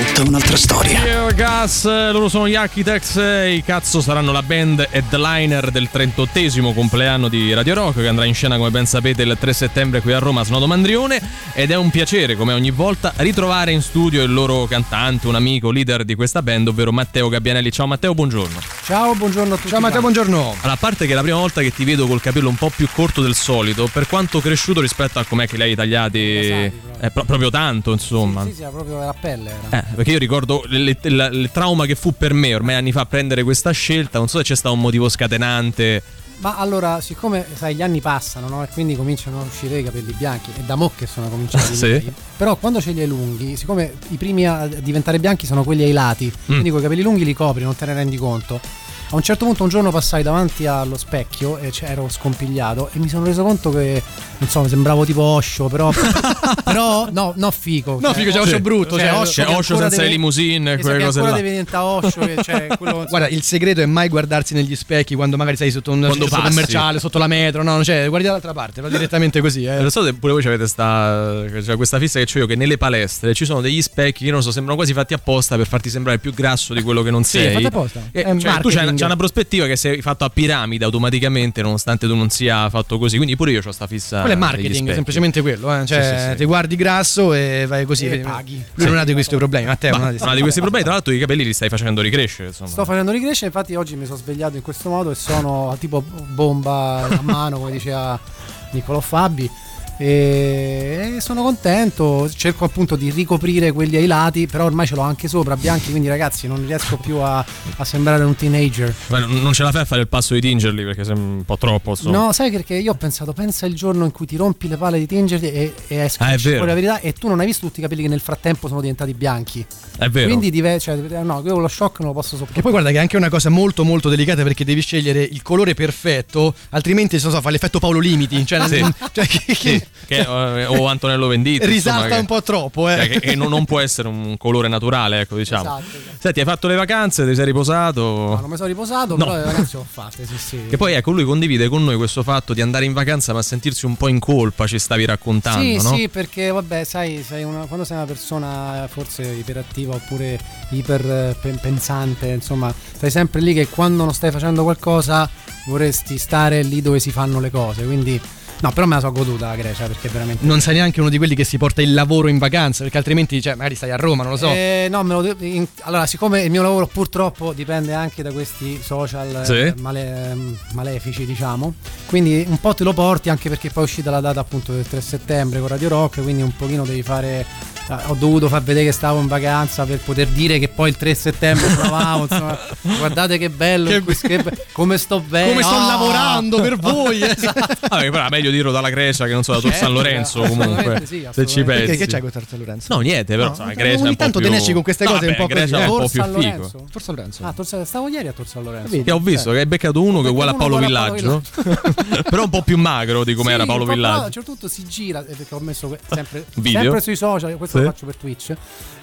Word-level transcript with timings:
Tutta 0.00 0.22
un'altra 0.22 0.56
storia. 0.56 1.02
Tear 1.02 1.34
Gas, 1.34 1.84
loro 1.84 2.30
sono 2.30 2.48
gli 2.48 2.54
Architects 2.54 3.16
i 3.16 3.62
cazzo 3.62 4.00
saranno 4.00 4.32
la 4.32 4.42
band 4.42 4.88
headliner 4.90 5.70
del 5.70 5.90
38esimo 5.92 6.72
compleanno 6.72 7.28
di 7.28 7.52
Radio 7.52 7.74
Rock 7.74 8.00
che 8.00 8.08
andrà 8.08 8.24
in 8.24 8.32
scena 8.32 8.56
come 8.56 8.70
ben 8.70 8.86
sapete 8.86 9.22
il 9.22 9.36
3 9.38 9.52
settembre 9.52 10.00
qui 10.00 10.12
a 10.14 10.18
Roma 10.18 10.40
a 10.40 10.44
Snodo 10.44 10.66
Mandrione 10.66 11.20
ed 11.52 11.70
è 11.70 11.76
un 11.76 11.90
piacere 11.90 12.34
come 12.34 12.54
ogni 12.54 12.70
volta 12.70 13.12
ritrovare 13.16 13.72
in 13.72 13.82
studio 13.82 14.22
il 14.22 14.32
loro 14.32 14.64
cantante, 14.64 15.26
un 15.26 15.34
amico, 15.34 15.70
leader 15.70 16.04
di 16.04 16.14
questa 16.14 16.40
band 16.40 16.68
ovvero 16.68 16.92
Matteo 16.92 17.28
Gabbianelli. 17.28 17.70
Ciao 17.70 17.86
Matteo, 17.86 18.14
buongiorno. 18.14 18.58
Ciao, 18.84 19.14
buongiorno 19.14 19.54
a 19.54 19.56
tutti. 19.56 19.68
Ciao 19.68 19.80
Matteo, 19.80 20.00
buongiorano. 20.00 20.38
Allora, 20.38 20.72
a 20.72 20.76
parte 20.76 21.04
che 21.04 21.12
è 21.12 21.14
la 21.14 21.22
prima 21.22 21.38
volta 21.38 21.60
che 21.60 21.72
ti 21.72 21.84
vedo 21.84 22.06
col 22.06 22.22
capello 22.22 22.48
un 22.48 22.56
po' 22.56 22.70
più 22.74 22.88
corto 22.90 23.20
del 23.20 23.34
solito, 23.34 23.88
per 23.92 24.06
quanto 24.06 24.40
cresciuto 24.40 24.80
rispetto 24.80 25.18
a 25.18 25.24
com'è 25.24 25.46
che 25.46 25.56
li 25.56 25.62
hai 25.62 25.74
tagliati, 25.74 26.72
è 27.00 27.10
pro- 27.10 27.24
proprio 27.24 27.50
tanto 27.50 27.92
insomma. 27.92 28.44
Sì, 28.44 28.54
sì, 28.54 28.62
era 28.62 28.70
proprio 28.70 28.98
la 28.98 29.14
pelle. 29.18 29.54
Era. 29.68 29.78
Eh, 29.78 29.89
perché 29.94 30.12
io 30.12 30.18
ricordo 30.18 30.62
il 30.68 31.50
trauma 31.52 31.86
che 31.86 31.94
fu 31.94 32.12
per 32.16 32.32
me 32.34 32.54
ormai 32.54 32.74
anni 32.74 32.92
fa 32.92 33.06
prendere 33.06 33.42
questa 33.42 33.70
scelta. 33.70 34.18
Non 34.18 34.28
so 34.28 34.38
se 34.38 34.44
c'è 34.44 34.56
stato 34.56 34.74
un 34.74 34.80
motivo 34.80 35.08
scatenante. 35.08 36.02
Ma 36.38 36.56
allora, 36.56 37.02
siccome 37.02 37.44
sai, 37.54 37.74
gli 37.74 37.82
anni 37.82 38.00
passano, 38.00 38.48
no? 38.48 38.62
E 38.62 38.68
quindi 38.68 38.96
cominciano 38.96 39.40
a 39.40 39.44
uscire 39.44 39.78
i 39.80 39.84
capelli 39.84 40.14
bianchi. 40.16 40.50
E 40.56 40.62
da 40.62 40.74
mo' 40.74 40.90
che 40.96 41.06
sono 41.06 41.28
cominciati. 41.28 41.74
Sì. 41.76 42.12
Però 42.36 42.56
quando 42.56 42.80
ce 42.80 42.92
li 42.92 43.00
hai 43.02 43.06
lunghi, 43.06 43.56
siccome 43.56 43.92
i 44.08 44.16
primi 44.16 44.46
a 44.46 44.66
diventare 44.66 45.18
bianchi 45.18 45.44
sono 45.44 45.64
quelli 45.64 45.82
ai 45.82 45.92
lati, 45.92 46.26
Mm. 46.32 46.44
quindi 46.46 46.70
con 46.70 46.78
i 46.78 46.82
capelli 46.82 47.02
lunghi 47.02 47.24
li 47.26 47.34
copri, 47.34 47.62
non 47.62 47.76
te 47.76 47.84
ne 47.84 47.92
rendi 47.92 48.16
conto. 48.16 48.58
A 49.12 49.16
un 49.16 49.22
certo 49.22 49.44
punto 49.44 49.64
un 49.64 49.68
giorno 49.68 49.90
passai 49.90 50.22
davanti 50.22 50.66
allo 50.66 50.96
specchio 50.96 51.58
e 51.58 51.72
ero 51.80 52.08
scompigliato 52.08 52.90
e 52.92 53.00
mi 53.00 53.08
sono 53.08 53.24
reso 53.24 53.42
conto 53.42 53.70
che, 53.70 54.00
non 54.38 54.48
so, 54.48 54.68
sembravo 54.68 55.04
tipo 55.04 55.20
Osho, 55.22 55.66
però... 55.66 55.90
però, 56.62 57.08
no, 57.10 57.32
no 57.34 57.50
fico. 57.50 57.98
No, 58.00 58.12
figo, 58.14 58.30
c'è 58.30 58.38
Osho 58.38 58.54
Sì. 58.54 58.60
brutto, 58.60 58.96
cioè, 58.96 59.12
Osho 59.12 59.32
C'è 59.32 59.46
che 59.46 59.54
Osho 59.54 59.72
ancora 59.72 59.88
senza 59.88 60.04
le 60.04 60.10
limousine, 60.10 60.74
esatto, 60.74 60.86
quelle 60.86 61.04
cose 61.04 61.18
ancora 61.18 61.30
là. 61.30 61.36
deve 61.42 61.50
diventare 61.50 61.84
Osho, 61.84 62.20
che 62.20 62.34
c'è 62.36 62.66
quello... 62.78 63.04
Guarda, 63.08 63.26
il 63.26 63.42
segreto 63.42 63.80
è 63.80 63.86
mai 63.86 64.08
guardarsi 64.08 64.54
negli 64.54 64.76
specchi 64.76 65.16
quando 65.16 65.36
magari 65.36 65.56
sei 65.56 65.72
sotto 65.72 65.90
un 65.90 66.02
passi. 66.28 66.42
commerciale, 66.42 67.00
sotto 67.00 67.18
la 67.18 67.26
metro, 67.26 67.64
no, 67.64 67.82
cioè, 67.82 68.06
guardi 68.08 68.28
dall'altra 68.28 68.52
parte, 68.52 68.80
va 68.80 68.88
direttamente 68.88 69.40
così, 69.40 69.64
eh. 69.64 69.80
Non 69.80 69.90
so 69.90 70.04
se 70.04 70.14
pure 70.14 70.34
voi 70.34 70.46
avete 70.46 70.68
sta, 70.68 71.42
cioè 71.64 71.74
questa 71.74 71.98
fissa 71.98 72.20
che 72.22 72.30
ho 72.32 72.42
io 72.42 72.46
che 72.46 72.54
nelle 72.54 72.76
palestre 72.78 73.34
ci 73.34 73.44
sono 73.44 73.60
degli 73.60 73.82
specchi 73.82 74.24
che 74.24 74.30
non 74.30 74.40
so, 74.40 74.52
sembrano 74.52 74.76
quasi 74.76 74.92
fatti 74.92 75.14
apposta 75.14 75.56
per 75.56 75.66
farti 75.66 75.90
sembrare 75.90 76.18
più 76.18 76.32
grasso 76.32 76.74
di 76.74 76.82
quello 76.82 77.02
che 77.02 77.10
non 77.10 77.24
sei. 77.24 77.54
fatti 77.54 77.66
apposta. 77.66 78.02
E, 78.12 78.38
cioè, 78.38 78.60
tu 78.60 78.68
c'hai, 78.68 78.98
c'hai 79.00 79.08
una 79.08 79.16
prospettiva 79.16 79.66
che 79.66 79.76
sei 79.76 80.00
fatto 80.00 80.24
a 80.24 80.30
piramide 80.30 80.84
automaticamente, 80.84 81.62
nonostante 81.62 82.06
tu 82.06 82.14
non 82.14 82.30
sia 82.30 82.68
fatto 82.70 82.98
così. 82.98 83.16
Quindi 83.16 83.36
pure 83.36 83.52
io 83.52 83.60
ho 83.64 83.72
sta 83.72 83.86
fissa. 83.86 84.20
Quello 84.20 84.34
è 84.34 84.38
marketing, 84.38 84.92
semplicemente 84.92 85.40
quello, 85.40 85.74
eh. 85.74 85.86
Cioè, 85.86 86.02
Sì, 86.02 86.08
sì, 86.24 86.30
sì. 86.30 86.36
ti 86.36 86.44
guardi 86.44 86.76
grasso 86.76 87.32
e 87.34 87.64
vai 87.66 87.84
così. 87.84 88.06
E 88.06 88.18
paghi. 88.18 88.62
Lui 88.74 88.86
non 88.86 88.98
ha 88.98 89.04
di 89.04 89.12
questi 89.12 89.36
problemi, 89.36 89.66
Matteo, 89.66 89.96
non 89.96 90.18
ha 90.20 90.34
di 90.34 90.40
questi 90.40 90.60
problemi, 90.60 90.84
tra 90.84 90.94
l'altro, 90.94 91.12
i 91.12 91.18
capelli 91.18 91.44
li 91.44 91.52
stai 91.52 91.68
facendo 91.68 92.00
ricrescere. 92.00 92.48
Insomma. 92.48 92.70
Sto 92.70 92.84
facendo 92.84 93.10
ricrescere, 93.10 93.46
infatti 93.46 93.74
oggi 93.74 93.96
mi 93.96 94.04
sono 94.04 94.16
svegliato 94.16 94.56
in 94.56 94.62
questo 94.62 94.88
modo 94.88 95.10
e 95.10 95.14
sono 95.14 95.76
tipo 95.78 96.02
bomba 96.02 97.06
a 97.08 97.20
mano, 97.22 97.58
come 97.58 97.70
diceva 97.72 98.18
Niccolò 98.72 99.00
Fabi. 99.00 99.50
E 100.02 101.16
sono 101.20 101.42
contento, 101.42 102.28
cerco 102.34 102.64
appunto 102.64 102.96
di 102.96 103.10
ricoprire 103.10 103.70
quelli 103.72 103.96
ai 103.96 104.06
lati, 104.06 104.46
però 104.46 104.64
ormai 104.64 104.86
ce 104.86 104.94
l'ho 104.94 105.02
anche 105.02 105.28
sopra, 105.28 105.56
bianchi, 105.58 105.90
quindi 105.90 106.08
ragazzi 106.08 106.46
non 106.46 106.64
riesco 106.66 106.96
più 106.96 107.16
a, 107.18 107.44
a 107.76 107.84
sembrare 107.84 108.24
un 108.24 108.34
teenager. 108.34 108.94
Beh, 109.08 109.26
non 109.26 109.52
ce 109.52 109.62
la 109.62 109.70
fai 109.70 109.82
a 109.82 109.84
fare 109.84 110.00
il 110.00 110.08
passo 110.08 110.32
di 110.32 110.40
tingerli 110.40 110.84
perché 110.84 111.04
sei 111.04 111.14
un 111.16 111.42
po' 111.44 111.58
troppo. 111.58 111.90
insomma. 111.90 112.16
No, 112.16 112.32
sai 112.32 112.50
perché 112.50 112.74
io 112.76 112.92
ho 112.92 112.94
pensato, 112.94 113.34
pensa 113.34 113.66
il 113.66 113.74
giorno 113.74 114.06
in 114.06 114.10
cui 114.10 114.24
ti 114.24 114.36
rompi 114.36 114.68
le 114.68 114.78
palle 114.78 114.98
di 114.98 115.06
tingerli 115.06 115.50
e, 115.52 115.74
e 115.86 115.96
esci 115.96 116.16
Ah, 116.22 116.38
fuori 116.38 116.56
la 116.66 116.74
verità 116.74 117.00
e 117.00 117.12
tu 117.12 117.28
non 117.28 117.38
hai 117.40 117.44
visto 117.46 117.66
tutti 117.66 117.80
i 117.80 117.82
capelli 117.82 118.02
che 118.02 118.08
nel 118.08 118.20
frattempo 118.20 118.68
sono 118.68 118.80
diventati 118.80 119.12
bianchi. 119.12 119.64
È 119.98 120.08
vero. 120.08 120.28
Quindi 120.28 120.50
dive- 120.50 120.78
cioè, 120.80 120.96
no, 120.96 121.42
io 121.44 121.58
lo 121.58 121.68
shock 121.68 121.98
non 121.98 122.08
lo 122.08 122.14
posso 122.14 122.36
sopportare. 122.36 122.62
poi 122.62 122.70
guarda 122.70 122.90
che 122.90 122.96
è 122.96 123.00
anche 123.00 123.18
una 123.18 123.28
cosa 123.28 123.50
molto 123.50 123.84
molto 123.84 124.08
delicata 124.08 124.42
perché 124.42 124.64
devi 124.64 124.80
scegliere 124.80 125.22
il 125.22 125.42
colore 125.42 125.74
perfetto, 125.74 126.54
altrimenti 126.70 127.18
non 127.20 127.30
so, 127.32 127.40
fa 127.42 127.50
l'effetto 127.50 127.78
Paolo 127.78 127.98
Limiti, 127.98 128.46
cioè, 128.46 128.66
Sì. 128.66 128.82
cioè, 129.12 129.26
che, 129.26 129.54
Sì, 129.54 129.54
che- 129.54 129.86
che, 130.06 130.18
eh, 130.18 130.66
o 130.66 130.86
Antonello 130.86 131.26
Venditti. 131.26 131.64
risalta 131.66 131.98
insomma, 132.06 132.14
che- 132.14 132.20
un 132.20 132.26
po' 132.26 132.42
troppo, 132.42 132.88
eh. 132.88 132.96
cioè, 132.96 133.08
che, 133.08 133.20
che 133.20 133.34
non, 133.36 133.48
non 133.48 133.64
può 133.64 133.80
essere 133.80 134.08
un 134.08 134.36
colore 134.36 134.68
naturale, 134.68 135.20
ecco, 135.20 135.36
diciamo. 135.36 135.62
Esatto, 135.62 135.96
esatto. 135.96 136.16
Senti, 136.20 136.40
hai 136.40 136.46
fatto 136.46 136.66
le 136.68 136.74
vacanze, 136.74 137.26
ti 137.26 137.34
sei 137.34 137.44
riposato. 137.46 138.00
No, 138.02 138.38
non 138.40 138.50
mi 138.50 138.56
sono 138.56 138.68
riposato, 138.68 139.16
No. 139.16 139.24
però 139.24 139.36
le 139.36 139.44
vacanze 139.44 139.76
ho 139.76 139.86
fatte, 139.88 140.26
sì, 140.26 140.36
sì. 140.36 140.60
Che 140.68 140.76
poi 140.76 140.94
ecco, 140.94 141.10
lui 141.12 141.24
condivide 141.24 141.68
con 141.68 141.84
noi 141.84 141.96
questo 141.96 142.22
fatto 142.22 142.54
di 142.54 142.60
andare 142.60 142.84
in 142.84 142.92
vacanza 142.92 143.32
ma 143.32 143.42
sentirsi 143.42 143.86
un 143.86 143.96
po' 143.96 144.08
in 144.08 144.18
colpa, 144.18 144.66
ci 144.66 144.78
stavi 144.78 145.04
raccontando, 145.04 145.60
Sì, 145.62 145.82
no? 145.82 145.94
sì, 145.94 146.08
perché 146.08 146.50
vabbè, 146.50 146.84
sai, 146.84 147.22
sei 147.26 147.44
una- 147.44 147.64
quando 147.66 147.84
sei 147.84 147.96
una 147.96 148.06
persona 148.06 148.84
eh, 148.84 148.88
forse 148.88 149.22
iperattiva 149.22 149.94
oppure 149.94 150.38
iper 150.70 151.34
eh, 151.42 152.28
insomma, 152.32 152.72
stai 152.94 153.10
sempre 153.10 153.40
lì 153.40 153.54
che 153.54 153.68
quando 153.68 154.04
non 154.04 154.14
stai 154.14 154.30
facendo 154.30 154.62
qualcosa 154.62 155.28
vorresti 155.66 156.18
stare 156.18 156.62
lì 156.62 156.80
dove 156.82 157.00
si 157.00 157.10
fanno 157.10 157.40
le 157.40 157.50
cose, 157.50 157.84
quindi 157.84 158.20
no, 158.60 158.70
però 158.72 158.86
me 158.86 158.94
la 158.96 159.00
so 159.00 159.12
goduta 159.12 159.46
la 159.48 159.56
Grecia 159.56 159.86
perché 159.86 160.08
veramente 160.08 160.44
Non 160.46 160.60
sei 160.60 160.74
neanche 160.74 161.00
uno 161.00 161.08
di 161.08 161.16
quelli 161.18 161.34
che 161.34 161.44
si 161.44 161.56
porta 161.58 161.82
il 161.82 161.92
lavoro 161.94 162.28
in 162.28 162.38
vacanza, 162.38 162.82
perché 162.82 162.98
altrimenti, 162.98 163.40
cioè, 163.40 163.54
magari 163.54 163.74
stai 163.74 163.90
a 163.90 163.96
Roma, 163.96 164.22
non 164.22 164.32
lo 164.32 164.38
so. 164.38 164.50
Eh, 164.50 164.88
no, 164.90 165.02
me 165.02 165.14
lo 165.14 165.34
in- 165.40 165.66
allora, 165.82 166.06
siccome 166.06 166.42
il 166.42 166.50
mio 166.50 166.62
lavoro 166.62 166.86
purtroppo 166.86 167.52
dipende 167.52 167.92
anche 167.94 168.22
da 168.22 168.32
questi 168.32 168.80
social 168.82 169.42
Sì. 169.44 169.52
eh, 169.54 169.74
male- 169.78 170.36
malefici, 170.72 171.24
diciamo, 171.26 171.74
quindi 172.06 172.44
un 172.48 172.58
po' 172.60 172.74
te 172.74 172.84
lo 172.84 172.92
porti 172.92 173.30
anche 173.30 173.48
perché 173.48 173.70
poi 173.70 173.84
è 173.84 173.86
uscita 173.86 174.10
la 174.10 174.20
data 174.20 174.40
appunto 174.40 174.72
del 174.72 174.86
3 174.86 175.00
settembre 175.00 175.58
con 175.60 175.68
Radio 175.68 175.88
Rock, 175.88 176.22
quindi 176.22 176.42
un 176.42 176.54
pochino 176.54 176.84
devi 176.84 177.02
fare 177.02 177.44
eh, 177.88 177.94
ho 178.06 178.14
dovuto 178.14 178.48
far 178.48 178.62
vedere 178.62 178.86
che 178.86 178.92
stavo 178.92 179.20
in 179.20 179.26
vacanza 179.26 179.84
per 179.84 179.98
poter 179.98 180.28
dire 180.28 180.58
che 180.58 180.68
poi 180.68 180.90
il 180.90 180.96
3 180.96 181.14
settembre 181.14 181.66
trovavo, 181.74 182.22
insomma, 182.22 182.58
guardate 182.98 183.38
che 183.38 183.50
bello, 183.50 183.88
Che 183.90 184.04
che- 184.20 184.44
come 184.72 184.98
sto 184.98 185.20
bene. 185.20 185.50
Come 185.50 185.62
sto 185.62 185.74
Ah! 185.74 185.86
lavorando 185.86 186.60
per 186.60 186.76
voi, 186.76 187.20
eh. 187.22 187.34
Vabbè, 187.88 188.10
però 188.10 188.26
è 188.28 188.40
meglio 188.50 188.62
dirlo 188.62 188.72
dalla 188.72 188.90
Grecia 188.90 189.26
che 189.26 189.32
non 189.32 189.42
so, 189.42 189.52
da 189.52 189.60
Tor 189.60 189.70
Certo, 189.70 189.84
San 189.86 189.94
Lorenzo 189.94 190.42
comunque. 190.42 191.02
sì, 191.06 191.26
se 191.30 191.46
ci 191.46 191.62
pensi. 191.64 191.92
Che, 191.92 191.96
che 191.98 192.06
c'è 192.06 192.20
con 192.20 192.30
Terzo 192.30 192.56
Lorenzo? 192.56 192.94
No, 192.94 193.00
niente, 193.00 193.34
però 193.34 193.44
No, 193.44 193.48
insomma, 193.50 193.68
ogni 193.68 193.76
Grecia 193.76 194.04
è 194.04 194.08
un 194.08 194.16
po' 194.16 194.16
tanto 194.22 194.38
te 194.38 194.44
più... 194.44 194.52
ne 194.54 194.60
esci 194.60 194.72
con 194.72 194.82
queste 194.82 195.04
No, 195.04 195.10
cose 195.12 195.24
un 195.24 195.30
vabbè, 195.32 195.40
po' 195.42 195.46
Grecia 195.46 195.76
così, 195.76 195.82
è 195.82 195.84
un 195.84 195.84
eh. 195.84 195.88
po' 195.88 195.98
Tor 195.98 196.10
più 196.10 196.20
San 196.20 196.28
figo. 196.34 196.40
Lorenzo. 196.56 196.84
Tor 196.92 197.02
San 197.02 197.14
Lorenzo. 197.14 197.44
Ah, 197.46 197.52
Tor 197.52 197.66
San- 197.66 197.86
stavo 197.86 198.08
ieri 198.08 198.28
a 198.28 198.32
Tor 198.32 198.46
San 198.46 198.62
Lorenzo. 198.64 199.02
Che 199.02 199.10
ho 199.10 199.18
visto 199.20 199.50
che 199.52 199.58
hai 199.58 199.66
beccato 199.66 200.02
uno 200.02 200.20
che 200.20 200.28
è 200.28 200.30
uguale 200.30 200.50
a 200.50 200.54
Paolo 200.54 200.78
Villaggio, 200.78 201.42
però 202.28 202.42
un 202.44 202.50
po' 202.50 202.62
più 202.62 202.76
magro 202.78 203.24
di 203.24 203.34
come 203.34 203.52
era 203.52 203.64
Paolo 203.66 203.84
però 203.84 203.92
A 203.92 203.96
un 203.96 204.02
Villaggio. 204.14 204.30
certo 204.30 204.50
punto 204.52 204.68
si 204.68 204.84
gira, 204.86 205.20
eh, 205.26 205.34
perché 205.34 205.54
ho 205.54 205.60
messo 205.60 205.96
sempre, 206.08 206.44
sui 207.00 207.16
social, 207.16 207.56
questo 207.56 207.78
lo 207.78 207.84
faccio 207.84 208.06
per 208.06 208.16
Twitch, 208.16 208.54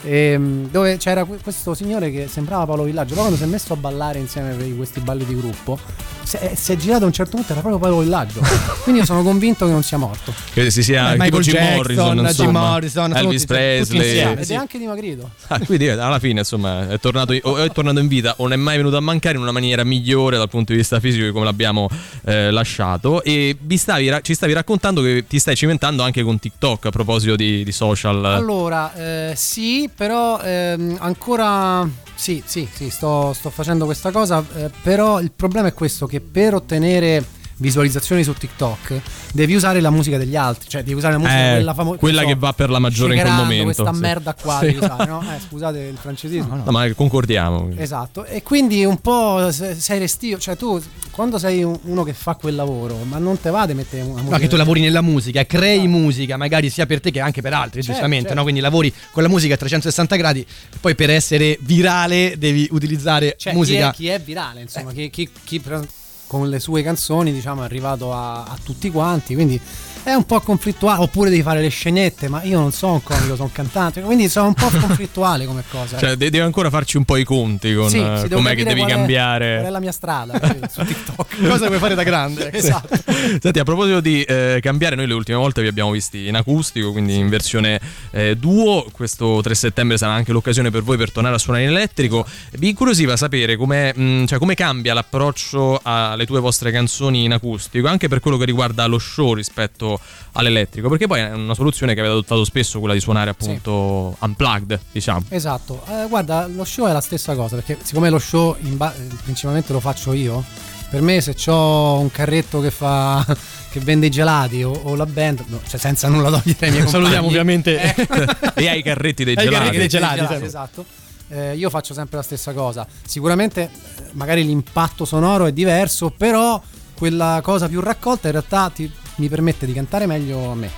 ehm, 0.04 0.70
dove 0.70 0.98
c'era 0.98 1.24
que- 1.26 1.38
questo 1.42 1.74
signore 1.74 2.12
che 2.12 2.28
sembrava 2.28 2.66
Paolo 2.66 2.84
Villaggio, 2.84 3.14
poi 3.14 3.24
quando 3.24 3.38
si 3.38 3.44
è 3.44 3.48
messo 3.48 3.74
a 3.74 3.76
ballare 3.78 4.20
insieme 4.20 4.54
per 4.54 4.76
questi 4.76 5.00
balli 5.00 5.26
di 5.26 5.36
gruppo, 5.36 5.80
si 6.24 6.38
è, 6.38 6.54
si 6.56 6.72
è 6.74 6.76
girato 6.76 7.04
a 7.04 7.08
un 7.08 7.14
certo 7.14 7.36
punto, 7.38 7.52
era 7.54 7.62
proprio 7.62 7.80
Paolo 7.82 8.00
Villaggio. 8.04 8.42
Quindi 8.84 9.02
io 9.02 9.06
sono 9.08 9.22
convinto 9.24 9.37
che 9.40 9.72
non 9.72 9.84
sia 9.84 9.98
morto. 9.98 10.34
Che 10.54 10.70
si 10.72 10.84
sia 10.84 11.10
Eh, 11.10 11.12
tipo 11.12 11.24
Michael 11.24 11.44
Jim 11.44 11.54
Jackson, 11.54 11.76
Morrison, 11.76 12.46
Jim 12.46 12.50
Morrison, 12.52 13.16
Elvis 13.16 13.42
tutti- 13.42 13.46
tutti 13.46 13.54
Presley. 13.54 13.98
insieme. 14.08 14.42
Ed 14.42 14.50
è 14.50 14.56
anche 14.56 14.78
dimagrito. 14.78 15.30
Ah, 15.48 15.60
quindi 15.60 15.88
alla 15.90 16.20
fine 16.20 16.40
insomma 16.40 16.90
è 16.90 17.00
tornato, 17.00 17.34
o 17.44 17.58
è 17.58 17.70
tornato 17.72 18.00
in 18.00 18.08
vita 18.08 18.34
o 18.38 18.44
non 18.44 18.54
è 18.54 18.56
mai 18.56 18.78
venuto 18.78 18.98
a 18.98 19.02
mancare 19.02 19.36
in 19.36 19.42
una 19.42 19.52
maniera 19.52 19.84
migliore 19.84 20.38
dal 20.38 20.50
punto 20.50 20.72
di 20.74 20.80
vista 20.80 21.00
fisico 21.00 21.32
come 21.32 21.46
l'abbiamo 21.46 21.88
eh, 22.26 22.52
lasciato 22.52 23.24
e 23.24 23.56
vi 23.60 23.78
stavi 23.78 24.12
ci 24.22 24.34
stavi 24.34 24.54
raccontando 24.54 25.02
che 25.02 25.26
ti 25.28 25.40
stai 25.40 25.56
cimentando 25.56 26.04
anche 26.04 26.24
con 26.24 26.38
TikTok 26.40 26.86
a 26.88 26.90
proposito 26.90 27.36
di, 27.36 27.64
di 27.64 27.72
social 27.72 28.24
Allora, 28.26 28.94
eh, 28.96 29.34
sì, 29.36 29.90
però 29.94 30.40
ehm, 30.42 30.98
ancora 31.00 31.88
sì, 32.16 32.42
sì, 32.46 32.68
sì, 32.74 32.90
sto, 32.90 33.32
sto 33.34 33.50
facendo 33.52 33.86
questa 33.86 34.12
cosa, 34.12 34.44
eh, 34.56 34.70
però 34.82 35.20
il 35.22 35.32
problema 35.36 35.68
è 35.68 35.74
questo 35.74 36.08
che 36.08 36.20
per 36.20 36.56
ottenere 36.56 37.24
visualizzazioni 37.58 38.24
su 38.24 38.34
TikTok 38.34 39.02
devi 39.34 39.56
usare 39.56 39.82
la 39.82 39.90
musica 39.90 40.18
degli 40.18 40.36
altri, 40.36 40.70
cioè 40.70 40.84
devi 40.84 40.96
usare 40.96 41.14
la 41.14 41.20
musica 41.20 41.50
Eh, 41.50 41.54
quella 41.56 41.74
famosa 41.74 41.98
quella 41.98 42.24
che 42.24 42.36
va 42.36 42.54
per 42.54 42.70
la 42.70 42.80
maggiore 42.80 43.16
in 43.16 43.22
quel 43.22 43.34
momento, 43.34 43.64
questa 43.66 43.94
sì. 43.94 44.00
merda 44.00 44.34
qua 44.34 44.60
Sì. 44.60 44.66
devi 44.66 44.78
usare, 44.78 45.06
no? 45.06 45.22
Eh, 45.22 45.40
scusate 45.48 45.80
il 45.80 45.98
francesismo. 45.98 46.56
No, 46.64 46.72
ma 46.72 46.92
concordiamo 46.94 47.70
Esatto, 47.76 48.26
e 48.26 48.44
quindi 48.44 48.84
un 48.86 49.00
po' 49.00 49.52
se- 49.52 49.76
sei 49.76 50.00
restio, 50.00 50.38
cioè 50.38 50.56
tu 50.56 50.82
quando 51.12 51.38
sei 51.38 51.64
un- 51.64 51.78
uno 51.84 52.04
che 52.04 52.14
fa 52.14 52.36
quel 52.36 52.56
lavoro, 52.56 52.98
ma 53.04 53.18
non 53.18 53.40
te 53.40 53.50
va 53.50 53.66
di 53.66 53.74
mettere 53.74 54.02
una 54.04 54.14
musica 54.22 54.32
No, 54.36 54.38
che 54.42 54.48
tu 54.48 54.56
lavori 54.56 54.82
nella 54.82 55.02
musica, 55.02 55.46
crei 55.46 55.88
musica, 55.88 56.38
magari 56.38 56.70
sia 56.70 56.86
per 56.86 57.02
te 57.02 57.12
che 57.12 57.20
anche 57.20 57.42
per 57.42 57.54
altri, 57.54 57.80
Certo, 57.82 57.92
giustamente, 57.92 58.24
certo. 58.28 58.38
no? 58.38 58.44
Quindi 58.44 58.62
lavori 58.62 58.94
con 59.12 59.24
la 59.24 59.30
musica 59.30 59.56
a 59.56 59.58
360 59.58 60.16
gradi, 60.16 60.46
poi 60.80 60.94
per 60.96 61.10
essere 61.10 61.58
virale 61.62 62.36
devi 62.38 62.68
utilizzare 62.72 63.36
Cioè, 63.38 63.54
musica. 63.54 63.92
Chi, 63.92 64.08
è, 64.08 64.16
chi 64.16 64.22
è 64.22 64.24
virale, 64.24 64.62
insomma, 64.62 64.92
chi, 64.92 65.10
chi- 65.10 65.30
chi 65.44 65.60
pre- 65.60 65.88
con 66.28 66.50
le 66.50 66.60
sue 66.60 66.84
canzoni 66.84 67.32
diciamo 67.32 67.62
è 67.62 67.66
arrivato 67.66 68.14
a, 68.14 68.44
a 68.44 68.58
tutti 68.62 68.92
quanti, 68.92 69.34
quindi 69.34 69.60
è 70.08 70.14
un 70.14 70.26
po' 70.26 70.40
conflittuale, 70.40 71.02
oppure 71.02 71.30
devi 71.30 71.42
fare 71.42 71.60
le 71.60 71.68
scenette, 71.68 72.30
ma 72.30 72.42
io 72.44 72.58
non 72.60 72.72
sono 72.72 72.94
un 72.94 73.04
comico, 73.04 73.34
sono 73.36 73.44
un 73.44 73.52
cantante, 73.52 74.00
quindi 74.00 74.30
sono 74.30 74.48
un 74.48 74.54
po' 74.54 74.70
conflittuale 74.80 75.46
come 75.46 75.64
cosa. 75.70 75.98
Cioè, 75.98 76.16
de- 76.16 76.30
devi 76.30 76.40
ancora 76.40 76.70
farci 76.70 76.96
un 76.96 77.04
po' 77.04 77.18
i 77.18 77.26
conti 77.26 77.74
con 77.74 77.90
Sì, 77.90 77.98
eh, 78.00 78.20
sì, 78.24 78.30
com'è 78.30 78.56
che 78.56 78.64
devi 78.64 78.80
qual 78.80 78.90
è- 78.92 78.94
cambiare. 78.94 79.56
Qual 79.56 79.68
è 79.68 79.70
la 79.70 79.80
mia 79.82 79.92
strada 79.92 80.40
su 80.72 80.82
TikTok. 80.86 81.36
Cosa 81.50 81.68
vuoi 81.68 81.78
fare 81.80 81.94
da 81.94 82.04
grande? 82.04 82.54
esatto. 82.54 82.96
Senti, 83.42 83.60
a 83.60 83.64
proposito 83.66 84.00
di 84.00 84.22
eh, 84.24 84.60
cambiare, 84.62 84.96
noi 84.96 85.08
le 85.08 85.14
ultime 85.14 85.38
volte 85.38 85.62
vi 85.62 85.68
abbiamo 85.68 85.92
visti 85.92 86.28
in 86.28 86.36
acustico, 86.36 86.94
quindi 86.94 87.16
in 87.18 87.28
versione 87.28 87.78
eh, 88.12 88.38
duo. 88.38 88.86
Questo 88.94 89.42
3 89.44 89.56
settembre 89.56 89.98
sarà 89.98 90.14
anche 90.14 90.32
l'occasione 90.32 90.72
per 90.72 90.84
voi 90.84 90.96
per 90.96 91.12
tornare 91.12 91.36
a 91.36 91.38
suonare 91.40 91.66
in 91.66 91.72
elettrico. 91.72 92.26
Vi 92.54 92.70
incuriosiva 92.70 93.18
sapere 93.18 93.58
com'è, 93.58 93.92
mh, 93.94 94.26
cioè, 94.28 94.40
come 94.40 94.56
cambia 94.56 94.94
l'approccio 94.94 95.82
alle 95.84 96.26
tue 96.26 96.40
vostre 96.40 96.72
canzoni 96.72 97.26
in 97.26 97.34
acustico, 97.34 97.88
anche 97.90 98.08
per 98.08 98.22
quello 98.22 98.38
che 98.38 98.46
riguarda 98.46 98.86
lo 98.86 99.00
show 99.00 99.34
rispetto 99.34 99.97
all'elettrico, 100.34 100.90
perché 100.90 101.08
poi 101.08 101.20
è 101.22 101.32
una 101.34 101.54
soluzione 101.54 101.94
che 101.94 102.00
avete 102.00 102.14
adottato 102.16 102.44
spesso, 102.44 102.80
quella 102.80 102.94
di 102.94 103.00
suonare 103.00 103.30
appunto 103.30 104.16
unplugged, 104.20 104.80
diciamo. 104.92 105.26
Esatto, 105.30 105.84
Eh, 105.88 106.08
guarda, 106.08 106.48
lo 106.48 106.64
show 106.64 106.88
è 106.88 106.92
la 106.92 107.02
stessa 107.02 107.36
cosa, 107.36 107.56
perché 107.56 107.78
siccome 107.82 108.10
lo 108.10 108.20
show 108.20 108.56
ba- 108.60 108.94
principalmente 109.24 109.74
lo 109.74 109.80
faccio 109.80 110.14
io, 110.14 110.44
per 110.90 111.02
me 111.02 111.20
se 111.22 111.36
ho 111.52 112.00
un 112.00 112.10
carretto 112.12 112.62
che 112.62 112.72
fa 112.72 113.26
che 113.70 113.80
vende 113.82 114.06
i 114.06 114.10
gelati 114.10 114.64
o, 114.64 114.72
o 114.72 114.96
la 114.96 115.06
band, 115.06 115.44
no, 115.48 115.60
cioè 115.68 115.80
senza 115.80 116.08
nulla 116.08 116.30
togliere 116.30 116.66
ai 116.68 116.72
miei 116.72 116.84
compagni, 116.84 116.90
Salutiamo 117.04 117.28
ovviamente. 117.28 117.96
Eh, 117.96 118.08
e 118.64 118.70
hai 118.70 118.80
i 118.80 118.84
carretti 118.84 119.24
dei 119.24 119.34
i 119.34 119.38
gelati. 119.38 119.54
carretti 119.56 119.78
dei 119.78 119.88
gelati, 119.88 120.16
gelati, 120.16 120.32
certo. 120.34 120.46
esatto. 120.46 120.86
Eh, 121.30 121.56
io 121.58 121.70
faccio 121.70 121.94
sempre 121.94 122.16
la 122.16 122.24
stessa 122.24 122.54
cosa. 122.54 122.88
Sicuramente 123.06 123.64
eh, 123.64 123.70
magari 124.14 124.46
l'impatto 124.46 125.04
sonoro 125.04 125.46
è 125.46 125.52
diverso, 125.52 126.10
però 126.16 126.62
quella 126.94 127.42
cosa 127.44 127.68
più 127.68 127.82
raccolta 127.82 128.28
in 128.28 128.32
realtà 128.34 128.72
ti- 128.74 128.90
mi 129.18 129.30
permette 129.30 129.66
di 129.66 129.74
cantare 129.74 130.06
meglio 130.06 130.52
a 130.52 130.56
me 130.56 130.70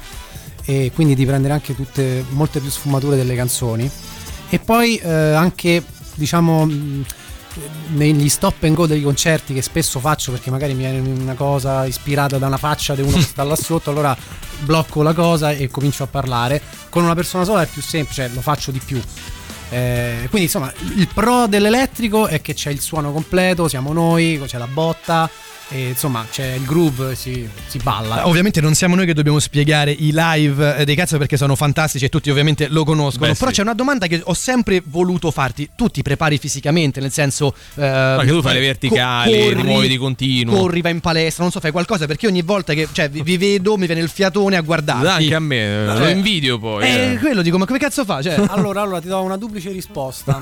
e 0.66 0.92
quindi 0.94 1.16
di 1.16 1.26
prendere 1.26 1.54
anche 1.54 1.76
tutte 1.76 2.24
molte 2.30 2.60
più 2.60 2.70
sfumature 2.70 3.16
delle 3.16 3.36
canzoni. 3.36 3.90
E 4.50 4.60
poi 4.60 4.98
eh, 4.98 5.10
anche 5.10 5.84
diciamo 6.16 6.66
mh, 6.66 7.06
negli 7.90 8.30
stop 8.30 8.64
and 8.64 8.76
go 8.76 8.86
dei 8.86 9.02
concerti 9.02 9.54
che 9.54 9.62
spesso 9.62 10.00
faccio 10.00 10.32
perché 10.32 10.52
magari 10.52 10.74
mi 10.74 10.80
viene 10.80 11.00
una 11.00 11.34
cosa 11.34 11.86
ispirata 11.86 12.38
da 12.38 12.48
una 12.48 12.58
faccia 12.58 12.96
di 12.96 13.02
uno 13.02 13.12
che 13.18 13.22
sta 13.22 13.44
là 13.44 13.56
sotto 13.56 13.90
allora 13.90 14.16
blocco 14.62 15.02
la 15.02 15.14
cosa 15.14 15.52
e 15.52 15.70
comincio 15.70 16.04
a 16.04 16.08
parlare. 16.08 16.62
Con 16.90 17.04
una 17.04 17.16
persona 17.16 17.44
sola 17.44 17.64
è 17.64 17.68
più 17.68 17.82
semplice 17.82 18.30
lo 18.34 18.42
faccio 18.42 18.72
di 18.72 18.80
più 18.84 19.02
eh, 19.70 20.16
quindi 20.30 20.44
insomma 20.48 20.72
il 20.96 21.08
pro 21.14 21.48
dell'elettrico 21.48 22.28
è 22.28 22.42
che 22.42 22.54
c'è 22.54 22.72
il 22.72 22.80
suono 22.82 23.12
completo 23.12 23.68
siamo 23.68 23.94
noi 23.94 24.42
c'è 24.48 24.58
la 24.58 24.68
botta 24.68 25.30
e 25.72 25.90
insomma 25.90 26.26
c'è 26.32 26.54
il 26.54 26.64
groove 26.66 27.14
si, 27.14 27.48
si 27.68 27.78
balla 27.78 28.28
Ovviamente 28.28 28.60
non 28.60 28.74
siamo 28.74 28.96
noi 28.96 29.06
che 29.06 29.14
dobbiamo 29.14 29.38
spiegare 29.38 29.92
i 29.92 30.10
live 30.12 30.78
eh, 30.78 30.84
dei 30.84 30.96
cazzo 30.96 31.20
perché 31.20 31.38
sono 31.38 31.56
fantastici 31.56 32.06
e 32.06 32.10
tutti 32.10 32.32
ovviamente 32.32 32.68
lo 32.70 32.84
conoscono. 32.84 33.28
Beh, 33.32 33.36
Però 33.38 33.52
sì. 33.52 33.58
c'è 33.58 33.62
una 33.62 33.76
domanda 33.76 34.08
che 34.08 34.20
ho 34.24 34.34
sempre 34.34 34.82
voluto 34.84 35.30
farti. 35.30 35.70
Tu 35.76 35.90
ti 35.90 36.02
prepari 36.02 36.40
fisicamente, 36.40 37.00
nel 37.00 37.12
senso. 37.12 37.54
Eh, 37.76 38.18
che 38.20 38.28
tu 38.28 38.42
fai 38.42 38.56
le 38.56 38.62
verticali, 38.62 39.54
rimuovi 39.54 39.88
di 39.88 39.98
continuo. 39.98 40.56
Corri, 40.56 40.82
vai 40.82 40.94
in 40.94 41.02
palestra, 41.02 41.44
non 41.44 41.52
so, 41.52 41.60
fai 41.60 41.72
qualcosa 41.72 42.08
perché 42.08 42.26
ogni 42.26 42.42
volta 42.42 42.74
che 42.74 42.88
cioè, 42.92 43.08
vi, 43.10 43.22
vi 43.22 43.38
vedo 43.38 43.78
mi 43.78 43.86
viene 43.86 44.02
il 44.02 44.10
fiatone 44.10 44.56
a 44.56 44.62
guardarti. 44.62 45.06
Anche 45.08 45.36
a 45.36 45.40
me, 45.40 45.86
lo 45.86 45.98
Cioè, 45.98 46.12
invidio 46.12 46.58
poi. 46.58 46.84
Eh, 46.84 47.12
eh. 47.12 47.18
quello 47.20 47.44
dico, 47.44 47.60
ma 47.60 47.66
come 47.66 47.78
cazzo 47.78 48.06
fa? 48.06 48.24
Cioè, 48.24 48.42
Allora, 48.50 48.82
allora 48.82 49.00
ti 49.00 49.08
do 49.08 49.22
una 49.22 49.38
duplice 49.38 49.59
risposta. 49.68 50.42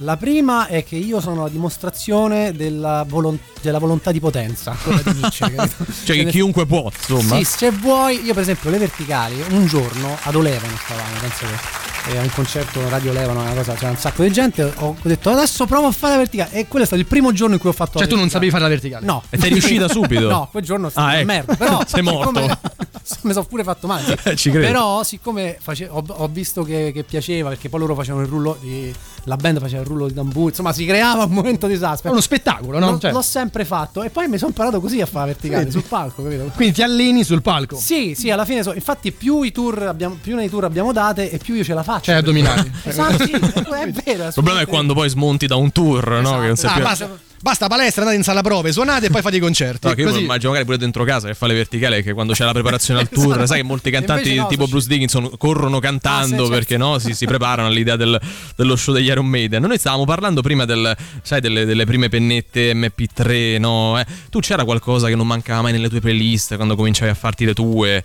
La 0.00 0.16
prima 0.16 0.66
è 0.66 0.84
che 0.84 0.96
io 0.96 1.20
sono 1.20 1.42
la 1.44 1.48
dimostrazione 1.48 2.52
della, 2.52 3.04
volon- 3.08 3.38
della 3.62 3.78
volontà 3.78 4.10
di 4.12 4.20
potenza, 4.20 4.76
quella 4.82 5.00
di 5.04 5.12
Nietzsche. 5.20 5.50
capito? 5.54 5.84
Cioè, 6.04 6.16
che 6.16 6.24
chiunque 6.26 6.66
può, 6.66 6.90
insomma. 6.94 7.36
Sì, 7.36 7.44
se 7.44 7.70
vuoi, 7.70 8.22
io 8.24 8.34
per 8.34 8.42
esempio 8.42 8.70
le 8.70 8.78
verticali, 8.78 9.42
un 9.50 9.66
giorno 9.66 10.16
ad 10.22 10.34
Olevano 10.34 10.72
stavamo, 10.84 11.18
penso 11.20 11.46
che 11.46 12.12
eh, 12.12 12.18
a 12.18 12.22
un 12.22 12.30
concerto 12.30 12.88
Radio 12.88 13.10
Olevano, 13.10 13.40
una 13.42 13.52
cosa, 13.54 13.74
c'era 13.74 13.90
un 13.90 13.96
sacco 13.96 14.22
di 14.22 14.30
gente, 14.32 14.72
ho 14.76 14.96
detto 15.02 15.30
adesso 15.30 15.66
provo 15.66 15.86
a 15.88 15.92
fare 15.92 16.12
la 16.12 16.18
verticale 16.18 16.50
e 16.52 16.66
quello 16.68 16.84
è 16.84 16.86
stato 16.86 17.00
il 17.02 17.08
primo 17.08 17.32
giorno 17.32 17.54
in 17.54 17.60
cui 17.60 17.68
ho 17.70 17.72
fatto 17.74 17.98
cioè 17.98 18.06
tu 18.08 18.16
non 18.16 18.28
sapevi 18.30 18.50
fare 18.50 18.62
la 18.62 18.68
verticale? 18.68 19.04
No. 19.04 19.22
E 19.30 19.38
sei 19.38 19.50
riuscita 19.50 19.88
subito? 19.90 20.28
No, 20.28 20.48
quel 20.50 20.62
giorno 20.64 20.88
sono 20.90 21.06
Ah, 21.06 21.16
ecco. 21.16 21.26
merda. 21.26 21.56
Però 21.56 21.82
Sei 21.86 22.02
morto. 22.02 22.28
siccome- 22.28 22.58
mi 23.22 23.32
sono 23.32 23.44
pure 23.44 23.64
fatto 23.64 23.86
male. 23.86 24.18
sì. 24.22 24.36
Ci 24.36 24.50
credo. 24.50 24.66
Però, 24.66 25.02
siccome 25.02 25.56
face- 25.60 25.88
ho, 25.90 26.04
ho 26.06 26.28
visto 26.28 26.62
che, 26.62 26.90
che 26.92 27.02
piaceva, 27.04 27.48
perché 27.50 27.68
poi 27.68 27.80
loro 27.80 27.94
facevano 27.94 28.24
il 28.24 28.30
rullo 28.30 28.56
di. 28.60 28.92
La 29.24 29.36
band 29.36 29.60
faceva 29.60 29.82
il 29.82 29.86
rullo 29.86 30.06
di 30.06 30.14
tamburo, 30.14 30.48
insomma, 30.48 30.72
si 30.72 30.86
creava 30.86 31.24
un 31.24 31.30
momento 31.32 31.66
di 31.66 31.74
È 31.74 31.76
suspense. 31.76 32.08
uno 32.08 32.20
spettacolo, 32.20 32.78
no? 32.78 32.92
L'ho, 32.92 32.98
Cioè, 32.98 33.12
l'ho 33.12 33.20
sempre 33.20 33.66
fatto 33.66 34.02
e 34.02 34.08
poi 34.08 34.26
mi 34.26 34.38
sono 34.38 34.48
imparato 34.50 34.80
così 34.80 35.02
a 35.02 35.06
fare 35.06 35.26
verticale 35.26 35.70
sul 35.70 35.82
palco, 35.82 36.22
capito? 36.22 36.50
quindi 36.54 36.74
ti 36.76 36.82
alleni 36.82 37.22
sul 37.24 37.42
palco. 37.42 37.76
Sì, 37.76 38.14
sì, 38.16 38.30
alla 38.30 38.46
fine 38.46 38.62
so- 38.62 38.72
infatti 38.72 39.12
più 39.12 39.42
i 39.42 39.52
tour 39.52 39.82
abbiamo, 39.82 40.16
più 40.18 40.34
nei 40.34 40.48
tour 40.48 40.64
abbiamo 40.64 40.92
date 40.92 41.30
e 41.30 41.36
più 41.36 41.54
io 41.56 41.64
ce 41.64 41.74
la 41.74 41.82
faccio. 41.82 42.04
Cioè, 42.04 42.14
addominali. 42.14 42.72
Esatto, 42.84 43.22
sì, 43.24 43.32
è 43.32 43.90
vero. 43.92 44.24
Il 44.28 44.32
problema 44.32 44.60
è 44.60 44.66
quando 44.66 44.94
poi 44.94 45.10
smonti 45.10 45.46
da 45.46 45.56
un 45.56 45.72
tour, 45.72 46.08
no? 46.22 46.40
Che 46.40 46.46
non 46.46 46.56
sai 46.56 46.82
Ah, 46.82 46.94
più- 46.96 47.06
basta, 47.40 47.66
palestra, 47.68 48.00
andate 48.02 48.18
in 48.18 48.24
sala 48.24 48.42
prove, 48.42 48.72
suonate 48.72 49.06
e 49.06 49.10
poi 49.10 49.22
fate 49.22 49.36
i 49.36 49.40
concerti. 49.40 49.86
No, 49.86 49.94
che 49.94 50.02
io 50.02 50.16
immagino 50.16 50.48
magari 50.48 50.64
pure 50.64 50.78
dentro 50.78 51.04
casa 51.04 51.28
che 51.28 51.34
fa 51.34 51.46
le 51.46 51.54
verticali 51.54 52.02
che 52.02 52.12
quando 52.12 52.32
c'è 52.32 52.44
la 52.44 52.52
preparazione 52.52 53.00
al 53.00 53.08
tour, 53.08 53.26
Esatto. 53.32 53.46
sai 53.46 53.56
che 53.58 53.62
molti 53.64 53.90
cantanti 53.90 54.34
no, 54.34 54.46
tipo 54.46 54.66
Bruce 54.66 54.88
Dickinson 54.88 55.30
corrono 55.38 55.78
cantando 55.80 56.16
Ah, 56.18 56.26
sì, 56.26 56.34
certo. 56.36 56.48
perché 56.50 56.76
no, 56.76 56.98
si, 56.98 57.14
si 57.14 57.26
preparano 57.26 57.68
all'idea 57.68 57.96
del- 57.96 58.20
dello 58.56 58.76
show 58.76 58.94
degli 58.94 59.06
Iron 59.06 59.26
Maiden. 59.26 59.62
Noi 59.62 59.78
stavamo 59.78 60.04
parlando 60.04 60.40
prima 60.42 60.64
del, 60.64 60.96
sai, 61.22 61.40
delle, 61.40 61.64
delle 61.64 61.84
prime 61.86 62.08
pennette 62.08 62.72
MP3, 62.74 63.58
no? 63.58 63.98
Eh, 63.98 64.06
tu 64.30 64.40
c'era 64.40 64.64
qualcosa 64.64 65.08
che 65.08 65.14
non 65.14 65.26
mancava 65.26 65.62
mai 65.62 65.72
nelle 65.72 65.88
tue 65.88 66.00
playlist 66.00 66.56
quando 66.56 66.76
cominciavi 66.76 67.10
a 67.10 67.14
farti 67.14 67.44
le 67.44 67.54
tue? 67.54 68.04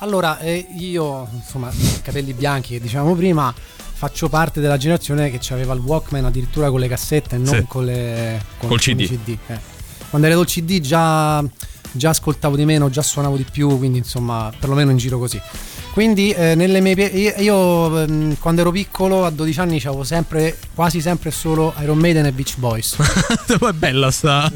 Allora, 0.00 0.38
eh, 0.38 0.64
io, 0.78 1.28
insomma, 1.32 1.72
capelli 2.02 2.32
bianchi 2.32 2.74
che 2.74 2.80
dicevamo 2.80 3.16
prima, 3.16 3.52
faccio 3.98 4.28
parte 4.28 4.60
della 4.60 4.76
generazione 4.76 5.28
che 5.28 5.40
aveva 5.52 5.74
il 5.74 5.80
Walkman 5.80 6.24
addirittura 6.24 6.70
con 6.70 6.78
le 6.78 6.86
cassette 6.86 7.34
e 7.34 7.38
non 7.38 7.54
Sì. 7.54 7.64
con 7.66 7.84
le 7.84 8.40
con, 8.58 8.68
Col 8.68 8.80
con 8.80 8.96
CD. 8.96 9.36
eh. 9.48 9.58
Quando 10.08 10.28
ero 10.28 10.36
col 10.36 10.46
CD 10.46 10.78
già, 10.80 11.44
già 11.90 12.10
ascoltavo 12.10 12.54
di 12.54 12.64
meno, 12.64 12.88
già 12.90 13.02
suonavo 13.02 13.36
di 13.36 13.44
più, 13.50 13.76
quindi 13.76 13.98
insomma, 13.98 14.52
perlomeno 14.56 14.92
in 14.92 14.96
giro 14.98 15.18
così. 15.18 15.40
Quindi 15.92 16.30
eh, 16.30 16.54
nelle 16.54 16.80
mie 16.80 16.94
pie- 16.94 17.34
io, 17.38 18.00
ehm, 18.02 18.36
quando 18.38 18.60
ero 18.60 18.70
piccolo 18.70 19.24
a 19.24 19.30
12 19.30 19.60
anni 19.60 19.76
avevo 19.78 20.04
sempre 20.04 20.56
quasi 20.74 21.00
sempre 21.00 21.30
solo 21.30 21.74
Iron 21.80 21.98
Maiden 21.98 22.26
e 22.26 22.32
Beach 22.32 22.56
Boys. 22.56 22.96
Poi 23.58 23.70
è 23.70 23.72
bella 23.72 24.10
sta. 24.10 24.50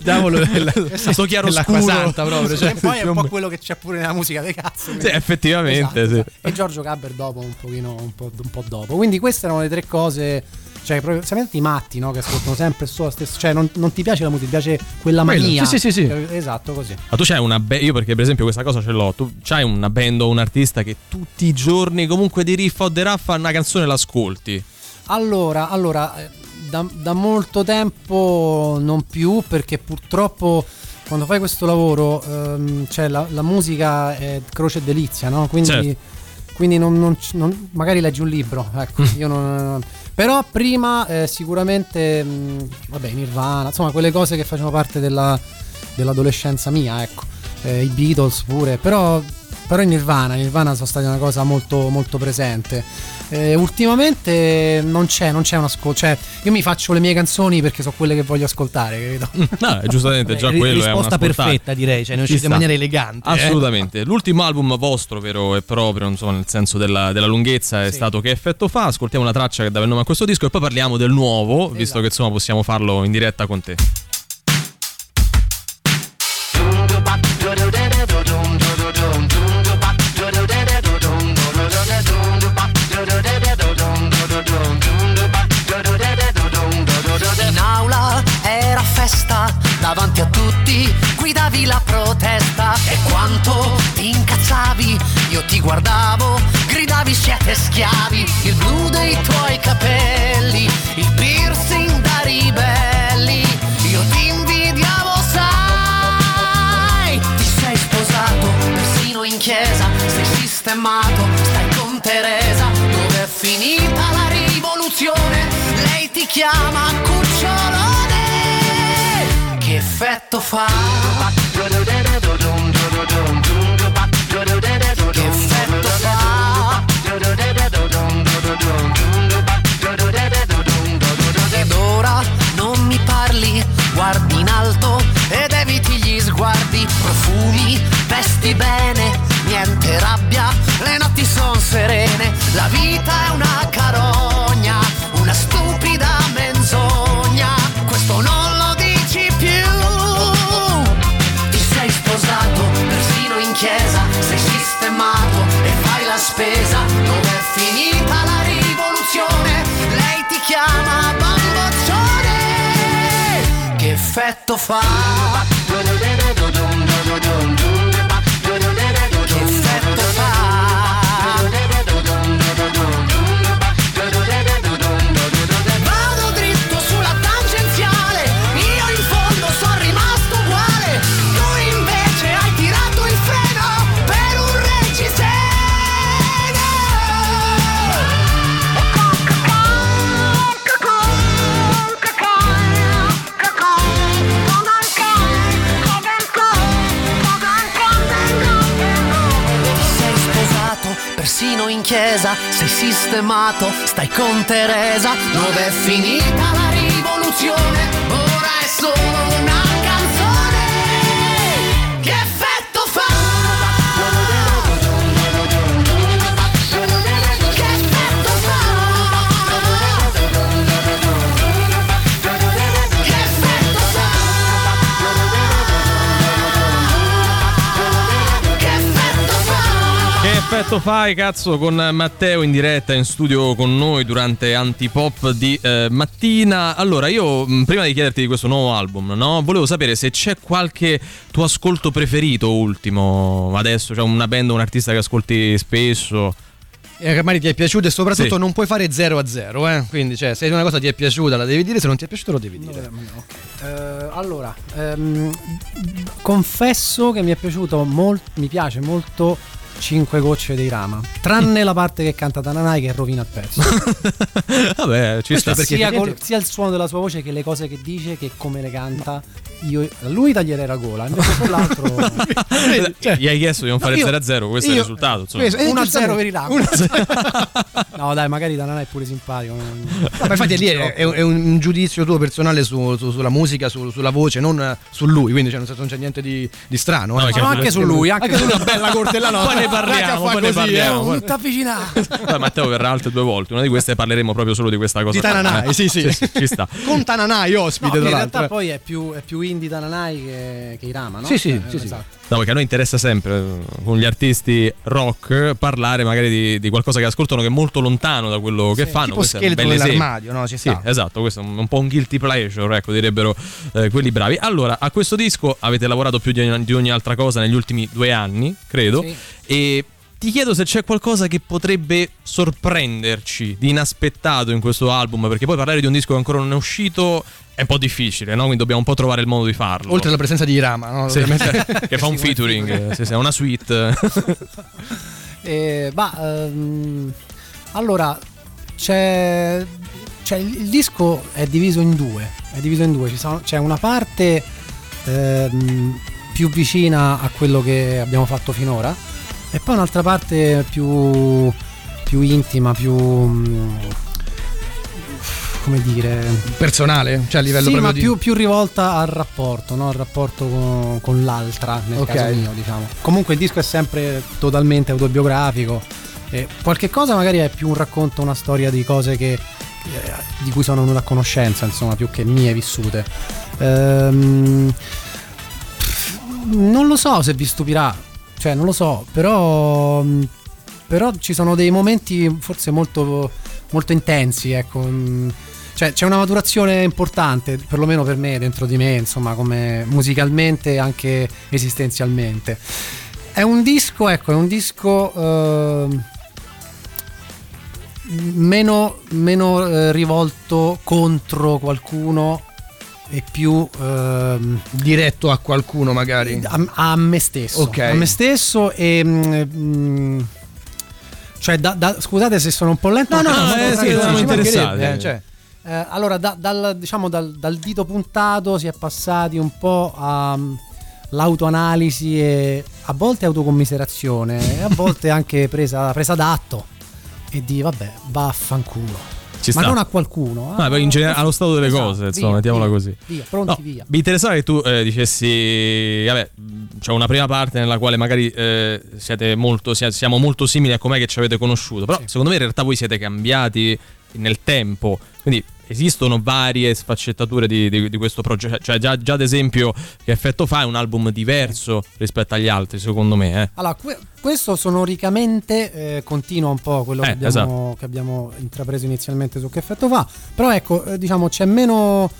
Diavolo, 0.00 0.40
sto 0.94 1.24
chiaro 1.24 1.48
l'acqua 1.48 1.80
santa 1.80 2.24
proprio. 2.24 2.56
Cioè, 2.56 2.70
e 2.70 2.74
poi 2.74 2.98
è 2.98 3.04
un 3.04 3.14
po' 3.14 3.28
quello 3.28 3.48
che 3.48 3.58
c'è 3.58 3.76
pure 3.76 3.98
nella 3.98 4.12
musica 4.12 4.40
dei 4.40 4.54
cazzo. 4.54 4.92
Sì, 4.98 5.08
effettivamente, 5.08 6.06
sì. 6.06 6.14
esatto. 6.14 6.30
E 6.40 6.52
Giorgio 6.52 6.82
Gabber 6.82 7.10
dopo, 7.12 7.40
un 7.40 7.54
pochino, 7.60 7.94
un 8.00 8.14
po', 8.14 8.30
un 8.34 8.50
po' 8.50 8.64
dopo. 8.66 8.96
Quindi 8.96 9.18
queste 9.18 9.46
erano 9.46 9.60
le 9.60 9.68
tre 9.68 9.86
cose. 9.86 10.42
Cioè, 10.82 11.00
proprio, 11.00 11.22
sapete 11.24 11.56
i 11.56 11.60
matti, 11.60 11.98
no? 11.98 12.10
Che 12.12 12.20
ascoltano 12.20 12.54
sempre 12.54 12.86
solo 12.86 13.08
la 13.08 13.14
stessa. 13.14 13.38
Cioè, 13.38 13.52
non, 13.52 13.68
non 13.74 13.92
ti 13.92 14.02
piace 14.02 14.22
la 14.22 14.30
musica, 14.30 14.58
ti 14.58 14.62
piace 14.64 14.78
quella 15.02 15.22
Quello. 15.24 15.42
mania. 15.42 15.64
Sì, 15.64 15.78
sì, 15.78 15.90
sì, 15.90 16.06
sì. 16.06 16.12
Esatto, 16.30 16.72
così. 16.72 16.94
Ma 17.10 17.16
tu 17.16 17.24
c'hai 17.24 17.38
una 17.40 17.60
band, 17.60 17.82
io 17.82 17.92
perché 17.92 18.14
per 18.14 18.22
esempio 18.24 18.44
questa 18.44 18.62
cosa 18.62 18.80
ce 18.82 18.90
l'ho, 18.90 19.12
tu 19.14 19.30
c'hai 19.42 19.62
una 19.64 19.90
band 19.90 20.20
o 20.22 20.28
un 20.28 20.38
artista 20.38 20.82
che 20.82 20.96
tutti 21.08 21.44
i 21.46 21.52
giorni 21.52 22.06
comunque 22.06 22.44
di 22.44 22.54
riff 22.54 22.80
o 22.80 22.88
di 22.88 23.02
raffa 23.02 23.34
una 23.34 23.52
canzone 23.52 23.84
l'ascolti. 23.86 24.62
Allora, 25.10 25.68
allora 25.70 26.16
eh, 26.18 26.28
da, 26.68 26.84
da 26.92 27.12
molto 27.12 27.64
tempo 27.64 28.78
non 28.80 29.02
più, 29.02 29.42
perché 29.46 29.78
purtroppo 29.78 30.64
quando 31.06 31.24
fai 31.26 31.38
questo 31.38 31.64
lavoro, 31.64 32.22
ehm, 32.22 32.86
cioè 32.88 33.08
la, 33.08 33.26
la 33.30 33.40
musica 33.42 34.14
è 34.16 34.40
croce 34.52 34.78
e 34.78 34.82
delizia, 34.82 35.30
no? 35.30 35.46
Quindi, 35.48 35.68
Certo. 35.70 35.96
quindi 36.54 36.76
non, 36.76 36.98
non 36.98 37.16
non- 37.32 37.68
magari 37.72 38.00
leggi 38.00 38.20
un 38.20 38.28
libro, 38.28 38.70
ecco, 38.76 39.04
io 39.16 39.26
non- 39.28 39.80
però 40.18 40.44
prima 40.50 41.06
eh, 41.06 41.26
sicuramente, 41.28 42.24
mh, 42.24 42.68
vabbè, 42.88 43.10
Nirvana, 43.10 43.68
insomma, 43.68 43.92
quelle 43.92 44.10
cose 44.10 44.34
che 44.34 44.42
facevano 44.42 44.72
parte 44.74 44.98
della- 44.98 45.38
dell'adolescenza 45.94 46.70
mia, 46.72 47.00
ecco, 47.04 47.22
Eh, 47.62 47.84
i 47.84 47.86
Beatles 47.86 48.42
pure, 48.42 48.78
però, 48.78 49.22
però 49.68 49.82
in 49.82 49.90
Nirvana, 49.90 50.34
in 50.34 50.40
Nirvana 50.40 50.74
sono 50.74 50.86
stati 50.86 51.06
una 51.06 51.18
cosa 51.18 51.44
molto, 51.44 51.88
molto 51.90 52.18
presente. 52.18 52.82
Eh, 53.30 53.54
ultimamente 53.54 54.80
non 54.82 55.04
c'è, 55.06 55.30
non 55.32 55.42
c'è 55.42 55.56
un 55.58 55.64
ascolto, 55.64 55.98
cioè 56.00 56.16
io 56.44 56.50
mi 56.50 56.62
faccio 56.62 56.94
le 56.94 57.00
mie 57.00 57.12
canzoni 57.12 57.60
perché 57.60 57.82
sono 57.82 57.94
quelle 57.96 58.14
che 58.14 58.22
voglio 58.22 58.46
ascoltare, 58.46 59.18
capito? 59.18 59.56
No, 59.60 59.80
giustamente 59.86 60.34
già 60.36 60.48
Ri- 60.48 60.58
quello 60.58 60.80
è 60.80 60.84
una 60.84 60.92
risposta 60.92 61.18
perfetta, 61.18 61.74
direi. 61.74 62.04
Cioè, 62.06 62.16
ne 62.16 62.24
Ci 62.24 62.32
uscite 62.32 62.46
in 62.46 62.52
maniera 62.52 62.72
elegante. 62.72 63.28
eh. 63.28 63.32
Assolutamente. 63.32 64.04
L'ultimo 64.04 64.42
album 64.44 64.76
vostro, 64.78 65.20
vero 65.20 65.54
e 65.56 65.62
proprio, 65.62 66.08
insomma, 66.08 66.32
nel 66.32 66.44
senso 66.48 66.78
della, 66.78 67.12
della 67.12 67.26
lunghezza, 67.26 67.84
è 67.84 67.90
Sì. 67.90 67.96
stato 67.96 68.20
Che 68.20 68.30
effetto 68.30 68.66
fa? 68.68 68.84
Ascoltiamo 68.86 69.24
una 69.24 69.34
traccia 69.34 69.62
che 69.64 69.70
dà 69.70 69.80
il 69.80 69.88
nome 69.88 70.00
a 70.00 70.04
questo 70.04 70.24
disco 70.24 70.46
e 70.46 70.50
poi 70.50 70.60
parliamo 70.62 70.96
del 70.96 71.10
nuovo, 71.10 71.66
visto 71.68 71.82
Esatto. 71.82 72.00
che 72.00 72.06
insomma 72.06 72.30
possiamo 72.30 72.62
farlo 72.62 73.04
in 73.04 73.10
diretta 73.12 73.46
con 73.46 73.60
te. 73.60 73.76
Ti 95.58 95.64
guardavo, 95.64 96.40
gridavi 96.68 97.12
siete 97.12 97.52
schiavi, 97.52 98.24
il 98.44 98.54
blu 98.54 98.88
dei 98.90 99.18
tuoi 99.22 99.58
capelli, 99.58 100.70
il 100.94 101.12
piercing 101.16 101.90
da 102.00 102.20
ribelli, 102.22 103.42
io 103.90 104.00
ti 104.10 104.28
invidiavo 104.28 105.14
sai, 105.32 107.18
ti 107.36 107.44
sei 107.60 107.76
sposato, 107.76 108.46
persino 108.72 109.24
in 109.24 109.36
chiesa, 109.38 109.88
sei 110.06 110.24
sistemato, 110.24 111.26
stai 111.42 111.68
con 111.76 112.00
Teresa, 112.00 112.66
dove 112.70 113.24
è 113.24 113.26
finita 113.26 114.10
la 114.12 114.28
rivoluzione, 114.28 115.48
lei 115.90 116.08
ti 116.12 116.24
chiama 116.26 116.92
cucciolone, 117.02 118.26
che 119.58 119.76
effetto 119.76 120.38
fa? 120.38 121.37
La 142.58 142.66
vita 142.68 143.12
è 143.26 143.30
una 143.30 143.68
carogna, 143.70 144.80
una 145.12 145.32
stupida 145.32 146.18
menzogna, 146.34 147.54
questo 147.86 148.20
non 148.20 148.56
lo 148.56 148.74
dici 148.74 149.30
più. 149.38 149.70
Sei 151.72 151.88
sposato, 151.88 152.62
persino 152.88 153.38
in 153.38 153.52
chiesa, 153.52 154.00
sei 154.18 154.38
sistemato 154.38 155.38
e 155.62 155.70
fai 155.84 156.04
la 156.04 156.16
spesa, 156.16 156.78
dove 157.04 157.28
è 157.28 157.42
finita 157.54 158.24
la 158.24 158.42
rivoluzione, 158.42 159.62
lei 159.94 160.24
ti 160.28 160.40
chiama 160.44 161.14
bamboccione, 161.16 162.36
fa? 164.56 165.57
Persino 201.18 201.66
in 201.66 201.80
chiesa, 201.80 202.36
sei 202.50 202.68
sistemato, 202.68 203.68
stai 203.86 204.08
con 204.08 204.44
Teresa, 204.44 205.16
dove 205.32 205.66
è 205.66 205.70
finita 205.70 206.52
la 206.52 206.70
rivoluzione, 206.70 207.88
ora 208.08 208.60
è 208.60 208.66
solo 208.68 209.40
una 209.40 209.67
effetto 230.70 230.80
fai, 230.80 231.14
cazzo, 231.14 231.56
con 231.56 231.76
Matteo 231.92 232.42
in 232.42 232.50
diretta 232.50 232.92
in 232.92 233.06
studio 233.06 233.54
con 233.54 233.78
noi 233.78 234.04
durante 234.04 234.54
Antipop 234.54 235.30
di 235.30 235.58
eh, 235.62 235.88
mattina? 235.90 236.76
Allora, 236.76 237.08
io 237.08 237.46
prima 237.64 237.84
di 237.84 237.94
chiederti 237.94 238.20
di 238.20 238.26
questo 238.26 238.48
nuovo 238.48 238.74
album, 238.74 239.12
no? 239.12 239.40
Volevo 239.42 239.64
sapere 239.64 239.96
se 239.96 240.10
c'è 240.10 240.36
qualche 240.38 241.00
tuo 241.30 241.44
ascolto 241.44 241.90
preferito 241.90 242.52
ultimo 242.52 243.54
adesso, 243.56 243.94
cioè 243.94 244.04
una 244.04 244.28
band 244.28 244.50
o 244.50 244.54
un 244.54 244.60
artista 244.60 244.92
che 244.92 244.98
ascolti 244.98 245.56
spesso. 245.56 246.34
E 246.98 247.14
che 247.14 247.22
magari 247.22 247.40
ti 247.40 247.48
è 247.48 247.54
piaciuto 247.54 247.86
e 247.86 247.90
soprattutto 247.90 248.34
Sì. 248.34 248.38
non 248.38 248.52
puoi 248.52 248.66
fare 248.66 248.90
0 248.90 249.16
a 249.16 249.24
0, 249.24 249.68
eh? 249.68 249.84
Quindi, 249.88 250.18
cioè, 250.18 250.34
se 250.34 250.48
una 250.48 250.64
cosa 250.64 250.78
ti 250.78 250.86
è 250.86 250.92
piaciuta 250.92 251.38
la 251.38 251.46
devi 251.46 251.64
dire, 251.64 251.80
se 251.80 251.86
non 251.86 251.96
ti 251.96 252.04
è 252.04 252.08
piaciuto 252.08 252.32
lo 252.32 252.38
devi 252.38 252.58
dire. 252.58 252.90
Eh, 253.62 254.08
allora, 254.10 254.54
ehm, 254.74 255.30
confesso 256.20 257.12
che 257.12 257.22
mi 257.22 257.30
è 257.30 257.36
piaciuto 257.36 257.82
molto, 257.84 258.32
mi 258.34 258.48
piace 258.48 258.80
molto 258.80 259.38
5 259.78 260.20
gocce 260.20 260.54
dei 260.54 260.68
Rama, 260.68 261.00
tranne 261.20 261.62
la 261.64 261.72
parte 261.72 262.02
che 262.04 262.14
canta 262.14 262.40
Tananai 262.40 262.80
che 262.80 262.92
rovina 262.92 263.22
il 263.22 263.28
pezzo. 263.32 263.62
Vabbè, 264.76 265.20
ci 265.22 265.36
sta. 265.36 265.54
perché 265.54 265.76
sia, 265.76 265.92
col- 265.92 266.16
sia 266.20 266.36
il 266.36 266.44
suono 266.44 266.70
della 266.70 266.86
sua 266.86 266.98
voce 266.98 267.22
che 267.22 267.32
le 267.32 267.42
cose 267.42 267.68
che 267.68 267.78
dice 267.82 268.16
che 268.16 268.30
come 268.36 268.60
le 268.60 268.70
canta. 268.70 269.22
Io, 269.62 269.80
a 270.04 270.08
lui 270.08 270.32
taglierei 270.32 270.66
la 270.66 270.76
gola, 270.76 271.06
invece 271.08 271.36
quell'altro 271.36 271.84
Cioè, 273.00 273.16
Gli 273.16 273.26
hai 273.26 273.38
chiesto 273.38 273.64
di 273.64 273.70
non 273.70 273.80
fare 273.80 273.96
io- 273.96 274.06
0-0, 274.06 274.48
questo 274.48 274.70
è 274.70 274.72
il 274.72 274.76
io- 274.76 274.82
risultato. 274.82 275.20
Insomma. 275.22 275.42
questo- 275.44 275.60
eh, 275.60 275.72
1-0 275.72 276.14
per 276.16 276.26
i 276.26 276.30
Rama. 276.30 276.48
1-0. 276.54 277.86
No, 277.98 278.14
dai, 278.14 278.28
magari 278.28 278.56
Tananai 278.56 278.84
è 278.84 278.86
pure 278.88 279.04
simpatico. 279.04 279.54
Ma 279.56 280.26
infatti 280.28 280.56
lì 280.56 280.66
è, 280.66 280.94
è 280.94 281.02
un- 281.02 281.14
è 281.14 281.20
un 281.20 281.58
giudizio 281.58 282.04
tuo 282.04 282.16
personale 282.18 282.62
su- 282.62 282.96
su- 282.96 283.10
sulla 283.10 283.28
musica, 283.28 283.68
su- 283.68 283.90
sulla 283.90 284.10
voce, 284.10 284.38
non 284.38 284.60
eh, 284.60 284.78
su 284.90 285.06
lui, 285.06 285.32
quindi 285.32 285.50
cioè, 285.50 285.60
non 285.76 285.86
c'è 285.88 285.96
niente 285.96 286.22
di, 286.22 286.48
di 286.68 286.76
strano. 286.76 287.18
No, 287.18 287.26
eh. 287.26 287.32
No, 287.36 287.46
anche 287.46 287.72
su 287.72 287.80
lui, 287.82 288.08
anche, 288.10 288.26
Anche 288.26 288.38
su 288.38 288.44
una 288.44 288.64
bella 288.64 288.90
cortellana. 288.90 289.38
Poi 289.48 289.54
ne 289.56 289.68
parliamo, 289.68 290.30
poi 290.30 290.40
ne 290.40 290.52
parliamo. 290.52 291.02
Non 291.02 291.24
ti 291.24 291.32
avvicinare. 291.32 291.84
Poi 292.24 292.38
Matteo 292.38 292.68
verrà 292.68 292.90
altre 292.90 293.10
due 293.10 293.22
volte. 293.22 293.52
Una 293.54 293.62
di 293.62 293.68
queste 293.68 293.96
parleremo 293.96 294.32
proprio 294.32 294.54
solo 294.54 294.70
di 294.70 294.76
questa 294.76 295.02
cosa. 295.02 295.16
Di 295.18 295.20
Tananai, 295.20 295.68
Eh, 295.68 295.72
sì, 295.72 295.88
sì. 295.88 296.08
Ci 296.10 296.46
sta. 296.46 296.68
Con 296.84 297.02
Tananai 297.02 297.50
No, 297.52 297.62
ospite, 297.62 297.96
in 297.98 298.04
realtà 298.04 298.46
poi 298.46 298.68
è 298.68 298.78
più, 298.82 299.12
indie 299.50 299.68
Tananai 299.68 300.24
che, 300.24 300.76
che 300.80 300.86
i 300.86 300.92
Rama, 300.92 301.20
no? 301.20 301.26
Sì, 301.26 301.38
sì, 301.38 301.50
Eh, 301.50 301.60
sì, 301.68 301.78
sì. 301.78 301.84
esatto. 301.86 302.16
No, 302.28 302.36
perché 302.36 302.50
a 302.50 302.54
noi 302.54 302.62
interessa 302.62 302.98
sempre 302.98 303.38
eh, 303.38 303.82
con 303.84 303.96
gli 303.98 304.04
artisti 304.04 304.72
rock 304.82 305.54
parlare 305.54 306.04
magari 306.04 306.28
di, 306.28 306.58
di 306.58 306.68
qualcosa 306.68 306.98
che 307.00 307.06
ascoltano 307.06 307.40
che 307.40 307.46
è 307.46 307.50
molto 307.50 307.80
lontano 307.80 308.28
da 308.28 308.38
quello 308.38 308.72
che 308.74 308.86
fanno. 308.86 309.06
Tipo 309.06 309.16
Questo 309.18 309.38
scheletro 309.38 309.66
nell'armadio, 309.66 310.32
no? 310.32 310.46
Ci 310.46 310.56
Sì, 310.58 310.68
sta. 310.68 310.82
esatto, 310.84 311.20
questo 311.20 311.40
è 311.40 311.42
un, 311.42 311.56
un 311.56 311.68
po' 311.68 311.78
un 311.78 311.88
guilty 311.88 312.18
pleasure, 312.18 312.76
ecco, 312.76 312.92
direbbero 312.92 313.34
eh, 313.72 313.88
quelli 313.90 314.10
bravi. 314.10 314.36
Allora, 314.38 314.78
a 314.78 314.90
questo 314.90 315.16
disco 315.16 315.56
avete 315.60 315.86
lavorato 315.86 316.18
più 316.18 316.32
di 316.32 316.40
ogni, 316.40 316.64
di 316.64 316.72
ogni 316.74 316.90
altra 316.90 317.14
cosa 317.16 317.40
negli 317.40 317.54
ultimi 317.54 317.88
due 317.90 318.12
anni, 318.12 318.54
credo, 318.66 319.00
Sì. 319.02 319.14
e 319.46 319.84
ti 320.18 320.32
chiedo 320.32 320.52
se 320.52 320.64
c'è 320.64 320.84
qualcosa 320.84 321.28
che 321.28 321.40
potrebbe 321.40 322.10
sorprenderci 322.22 323.56
di 323.58 323.70
inaspettato 323.70 324.50
in 324.50 324.60
questo 324.60 324.90
album, 324.90 325.28
perché 325.28 325.46
poi 325.46 325.56
parlare 325.56 325.80
di 325.80 325.86
un 325.86 325.92
disco 325.92 326.12
che 326.12 326.18
ancora 326.18 326.38
non 326.38 326.50
è 326.52 326.54
uscito 326.54 327.24
è 327.54 327.62
un 327.62 327.66
po' 327.66 327.78
difficile, 327.78 328.34
no? 328.34 328.42
Quindi 328.42 328.58
dobbiamo 328.58 328.80
un 328.80 328.86
po' 328.86 328.94
trovare 328.94 329.20
il 329.20 329.26
modo 329.26 329.44
di 329.46 329.52
farlo. 329.52 329.92
Oltre 329.92 330.08
alla 330.08 330.16
presenza 330.16 330.44
di 330.44 330.52
Irama, 330.52 330.90
no? 330.90 331.08
Sì, 331.08 331.22
che 331.88 331.98
fa 331.98 332.06
un 332.06 332.18
featuring, 332.18 332.90
eh, 332.90 332.94
sì, 332.94 333.04
sì, 333.04 333.12
è 333.12 333.16
una 333.16 333.30
suite. 333.32 333.94
Eh, 335.40 335.92
bah, 335.94 336.14
ehm, 336.20 337.12
allora 337.72 338.18
c'è, 338.76 339.64
c'è 340.24 340.36
il, 340.36 340.62
il 340.62 340.68
disco 340.68 341.22
è 341.32 341.46
diviso 341.46 341.80
in 341.80 341.94
due. 341.94 342.28
È 342.52 342.58
diviso 342.58 342.82
in 342.82 342.92
due. 342.92 343.16
Sono- 343.16 343.40
c'è 343.42 343.56
una 343.56 343.76
parte 343.76 344.42
ehm, 345.04 345.98
più 346.34 346.50
vicina 346.50 347.20
a 347.20 347.30
quello 347.30 347.62
che 347.62 347.98
abbiamo 348.00 348.26
fatto 348.26 348.52
finora, 348.52 348.94
e 349.50 349.60
poi 349.60 349.74
un'altra 349.74 350.02
parte 350.02 350.64
più, 350.70 351.50
più 352.04 352.20
intima, 352.20 352.72
più 352.74 352.92
mm, 352.94 353.76
come 355.64 355.82
dire. 355.82 356.24
Personale, 356.56 357.24
cioè 357.28 357.40
a 357.40 357.44
livello 357.44 357.64
Sì, 357.66 357.72
proprio 357.72 357.86
ma 357.86 357.92
di... 357.92 358.00
più, 358.00 358.16
più 358.16 358.34
rivolta 358.34 358.94
al 358.94 359.06
rapporto, 359.06 359.74
no? 359.74 359.88
al 359.88 359.94
rapporto 359.94 360.46
con, 360.46 360.98
con 361.00 361.24
l'altra, 361.24 361.80
nel 361.86 362.00
Ok. 362.00 362.12
caso 362.12 362.34
mio, 362.34 362.50
diciamo. 362.54 362.86
Comunque 363.00 363.34
il 363.34 363.40
disco 363.40 363.58
è 363.58 363.62
sempre 363.62 364.22
totalmente 364.38 364.92
autobiografico. 364.92 365.82
E 366.30 366.46
qualche 366.62 366.90
cosa 366.90 367.14
magari 367.14 367.38
è 367.38 367.48
più 367.48 367.68
un 367.68 367.74
racconto, 367.74 368.20
una 368.20 368.34
storia 368.34 368.70
di 368.70 368.84
cose 368.84 369.16
che, 369.16 369.32
eh, 369.32 370.12
di 370.40 370.50
cui 370.50 370.62
sono 370.62 370.80
venuto 370.82 370.98
a 370.98 371.02
conoscenza, 371.02 371.64
insomma, 371.64 371.96
più 371.96 372.10
che 372.10 372.22
mie 372.24 372.52
vissute. 372.52 373.02
Ehm, 373.58 374.72
non 376.50 376.86
lo 376.86 376.96
so 376.96 377.22
se 377.22 377.32
vi 377.34 377.44
stupirà, 377.46 377.94
cioè 378.38 378.54
non 378.54 378.64
lo 378.64 378.72
so, 378.72 379.04
però, 379.12 380.04
però 380.86 381.12
ci 381.18 381.34
sono 381.34 381.54
dei 381.54 381.70
momenti 381.70 382.34
forse 382.40 382.70
molto, 382.70 383.30
molto 383.70 383.92
intensi, 383.92 384.52
ecco. 384.52 384.80
mm, 384.80 385.28
cioè, 385.74 385.92
c'è 385.92 386.06
una 386.06 386.16
maturazione 386.16 386.82
importante, 386.82 387.56
perlomeno 387.56 388.02
per 388.02 388.16
me, 388.16 388.38
dentro 388.38 388.66
di 388.66 388.76
me, 388.76 388.96
insomma, 388.96 389.34
come 389.34 389.84
musicalmente 389.86 390.72
e 390.72 390.78
anche 390.78 391.28
esistenzialmente. 391.50 392.58
È 393.32 393.42
un 393.42 393.62
disco, 393.62 394.08
ecco, 394.08 394.32
è 394.32 394.34
un 394.34 394.48
disco 394.48 395.12
eh, 395.14 395.98
meno, 398.34 398.98
meno 399.10 399.66
eh, 399.66 399.92
rivolto 399.92 400.80
contro 400.82 401.58
qualcuno 401.58 402.42
e 403.10 403.22
più 403.30 403.66
ehm, 403.80 404.60
Diretto 404.70 405.30
a 405.30 405.38
qualcuno 405.38 405.92
magari. 405.92 406.40
a, 406.44 406.64
a 406.74 406.96
me 406.96 407.18
stesso. 407.18 407.60
Ok. 407.62 407.78
A 407.78 407.94
me 407.94 408.06
stesso 408.06 408.70
e... 408.72 409.02
mm, 409.04 409.42
mm, 409.54 410.20
cioè, 411.40 411.56
da- 411.58 411.74
da- 411.74 412.00
scusate 412.00 412.38
se 412.38 412.50
sono 412.50 412.70
un 412.70 412.76
po' 412.76 412.88
lento. 412.90 413.14
No, 413.20 413.22
no, 413.22 413.30
no, 413.46 413.54
eh, 413.54 413.76
sì, 413.76 413.86
siamo 413.98 414.18
interessati. 414.18 414.82
Eh, 414.82 414.98
cioè, 414.98 415.20
eh, 415.64 415.86
allora, 415.88 416.18
da- 416.18 416.36
dal, 416.38 416.76
diciamo, 416.76 417.08
dal, 417.08 417.32
dal 417.38 417.56
dito 417.56 417.84
puntato 417.84 418.58
si 418.58 418.66
è 418.66 418.72
passati 418.72 419.38
un 419.38 419.50
po' 419.58 419.94
all'autoanalisi 421.10 422.20
e 422.20 422.64
a 422.82 422.92
volte 422.92 423.26
autocommiserazione 423.26 424.58
e 424.58 424.62
a 424.62 424.68
volte 424.68 425.10
anche 425.10 425.48
presa, 425.48 425.92
presa 425.92 426.14
d'atto 426.14 426.66
e 427.30 427.44
di 427.44 427.62
vabbè, 427.62 427.92
vaffanculo. 428.06 429.17
Ci 429.50 429.56
Ma 429.56 429.62
sta. 429.62 429.70
non 429.70 429.78
a 429.78 429.84
qualcuno. 429.84 430.54
Ma 430.56 430.64
a- 430.64 430.68
poi 430.68 430.82
in 430.82 430.88
generale 430.88 431.18
allo 431.18 431.30
stato 431.30 431.54
delle 431.54 431.66
Esatto, 431.68 431.82
cose, 431.84 431.98
via, 431.98 432.08
insomma, 432.08 432.34
mettiamola 432.34 432.64
via, 432.64 432.74
così. 432.74 432.96
Via, 433.06 433.24
pronti, 433.28 433.48
No, 433.50 433.58
via. 433.60 433.84
Mi 433.88 433.98
interessava 433.98 434.34
che 434.34 434.42
tu 434.42 434.60
eh, 434.64 434.82
dicessi, 434.84 436.04
vabbè, 436.06 436.30
c'è 436.80 436.92
una 436.92 437.06
prima 437.06 437.26
parte 437.26 437.58
nella 437.58 437.78
quale 437.78 437.96
magari 437.96 438.28
eh, 438.28 438.80
siete 438.96 439.34
molto, 439.34 439.74
sia- 439.74 439.90
siamo 439.90 440.18
molto 440.18 440.46
simili 440.46 440.72
a 440.72 440.78
com'è 440.78 440.98
che 440.98 441.06
ci 441.06 441.18
avete 441.18 441.38
conosciuto, 441.38 441.84
però 441.84 441.98
Sì. 441.98 442.04
secondo 442.08 442.28
me 442.30 442.34
in 442.36 442.40
realtà 442.42 442.62
voi 442.62 442.76
siete 442.76 442.98
cambiati 442.98 443.78
nel 444.12 444.38
tempo, 444.42 444.98
quindi 445.22 445.42
esistono 445.70 446.18
varie 446.22 446.74
sfaccettature 446.74 447.46
di, 447.46 447.68
di- 447.68 447.90
di 447.90 447.96
questo 447.98 448.22
progetto, 448.22 448.56
cioè 448.62 448.78
già, 448.78 448.96
già 448.96 449.12
ad 449.12 449.20
esempio 449.20 449.74
che 450.02 450.12
effetto 450.12 450.46
fa 450.46 450.62
è 450.62 450.64
un 450.64 450.74
album 450.76 451.10
diverso 451.10 451.82
rispetto 451.98 452.32
agli 452.34 452.48
altri, 452.48 452.78
secondo 452.78 453.16
me. 453.16 453.42
Eh. 453.42 453.50
Allora, 453.54 453.74
que- 453.74 453.98
questo 454.20 454.56
sonoricamente 454.56 455.96
eh, 455.96 456.02
continua 456.04 456.48
un 456.50 456.58
po' 456.58 456.84
quello 456.84 457.02
Eh, 457.02 457.06
che, 457.06 457.12
abbiamo, 457.12 457.28
esatto. 457.28 457.76
che 457.78 457.84
abbiamo 457.84 458.32
intrapreso 458.38 458.86
inizialmente 458.86 459.40
su 459.40 459.50
che 459.50 459.58
effetto 459.58 459.88
fa, 459.88 460.06
però 460.34 460.52
ecco, 460.54 460.84
eh, 460.84 460.98
diciamo 460.98 461.28
c'è 461.28 461.44
meno, 461.44 462.10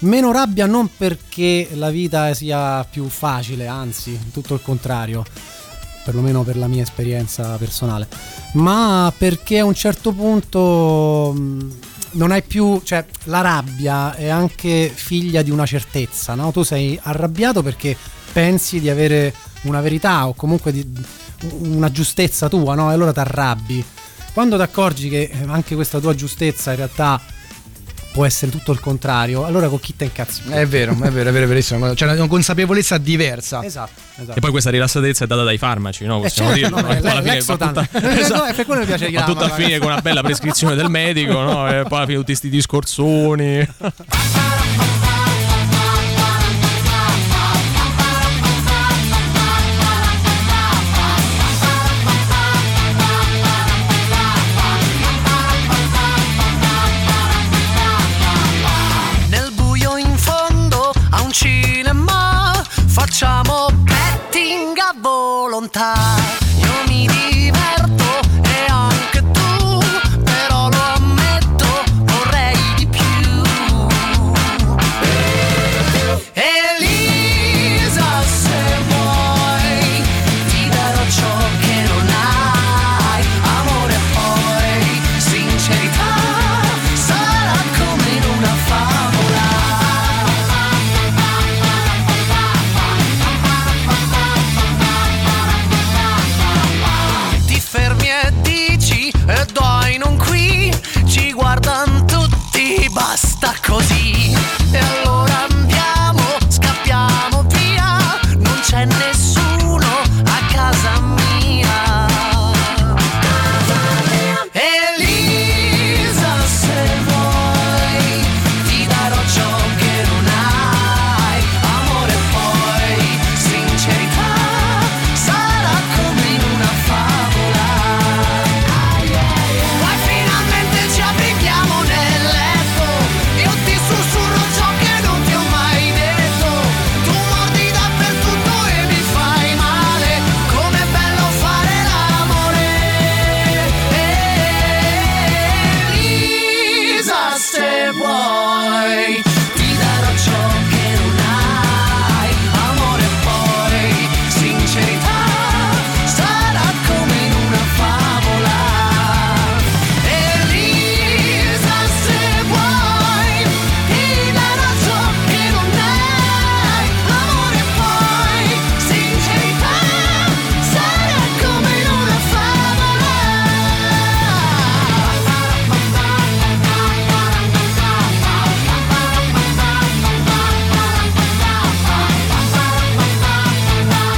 meno 0.00 0.30
rabbia 0.30 0.66
non 0.66 0.88
perché 0.96 1.70
la 1.74 1.90
vita 1.90 2.32
sia 2.32 2.84
più 2.84 3.08
facile, 3.08 3.66
anzi, 3.66 4.16
tutto 4.32 4.54
il 4.54 4.62
contrario, 4.62 5.24
perlomeno 6.04 6.42
per 6.42 6.56
la 6.56 6.68
mia 6.68 6.82
esperienza 6.82 7.56
personale, 7.56 8.06
ma 8.54 9.12
perché 9.16 9.58
a 9.58 9.64
un 9.64 9.74
certo 9.74 10.12
punto 10.12 11.32
mh, 11.34 11.76
non 12.12 12.30
hai 12.30 12.42
più, 12.42 12.80
cioè 12.84 13.04
la 13.24 13.40
rabbia 13.40 14.14
è 14.14 14.28
anche 14.28 14.90
figlia 14.94 15.42
di 15.42 15.50
una 15.50 15.66
certezza, 15.66 16.34
no? 16.34 16.52
Tu 16.52 16.62
sei 16.62 16.98
arrabbiato 17.02 17.62
perché 17.62 17.96
pensi 18.32 18.80
di 18.80 18.90
avere 18.90 19.32
una 19.62 19.80
verità 19.80 20.26
o 20.26 20.34
comunque 20.34 20.72
di, 20.72 20.86
una 21.60 21.90
giustezza 21.90 22.48
tua, 22.48 22.74
no? 22.74 22.90
E 22.90 22.94
allora 22.94 23.12
ti 23.12 23.20
arrabbi. 23.20 23.84
Quando 24.32 24.56
ti 24.56 24.62
accorgi 24.62 25.08
che 25.08 25.30
anche 25.46 25.74
questa 25.74 26.00
tua 26.00 26.14
giustezza 26.14 26.70
in 26.70 26.76
realtà 26.76 27.20
può 28.14 28.24
essere 28.24 28.52
tutto 28.52 28.70
il 28.70 28.78
contrario, 28.78 29.44
allora 29.44 29.66
con 29.66 29.80
chi 29.80 29.96
te 29.96 30.04
incazzi? 30.04 30.42
è 30.48 30.64
vero, 30.68 30.92
è 30.92 30.94
vero, 31.10 31.30
è 31.30 31.32
vero, 31.32 31.44
è 31.46 31.48
verissimo. 31.48 31.92
C'è 31.94 32.04
una 32.08 32.28
consapevolezza 32.28 32.96
diversa. 32.96 33.60
Esatto, 33.64 34.00
esatto. 34.20 34.38
E 34.38 34.40
poi 34.40 34.52
questa 34.52 34.70
rilassatezza 34.70 35.24
è 35.24 35.26
data 35.26 35.42
dai 35.42 35.58
farmaci, 35.58 36.04
no? 36.04 36.18
Eh, 36.18 36.22
Possiamo 36.22 36.54
certo, 36.54 36.64
dirlo. 36.76 36.80
no, 36.80 36.94
no? 36.94 37.00
Poi 37.00 37.10
alla 37.10 37.22
fine 37.22 37.40
va 37.40 37.56
tutta- 37.56 37.88
Eh, 38.14 38.20
Esatto. 38.20 38.36
no, 38.36 38.44
è 38.44 38.54
per 38.54 38.66
quello 38.66 38.80
mi 38.82 38.86
piace 38.86 39.04
Va 39.06 39.10
chiamarla, 39.10 39.34
tutto 39.34 39.44
a 39.52 39.56
finire 39.56 39.78
con 39.80 39.88
una 39.90 40.00
bella 40.00 40.22
prescrizione 40.22 40.76
del 40.76 40.88
medico, 40.90 41.32
no? 41.40 41.68
E 41.68 41.82
poi 41.82 41.96
alla 41.98 42.06
fine 42.06 42.18
tutti 42.18 42.24
questi 42.26 42.48
discorsoni. 42.50 43.68
volontà. 65.74 66.03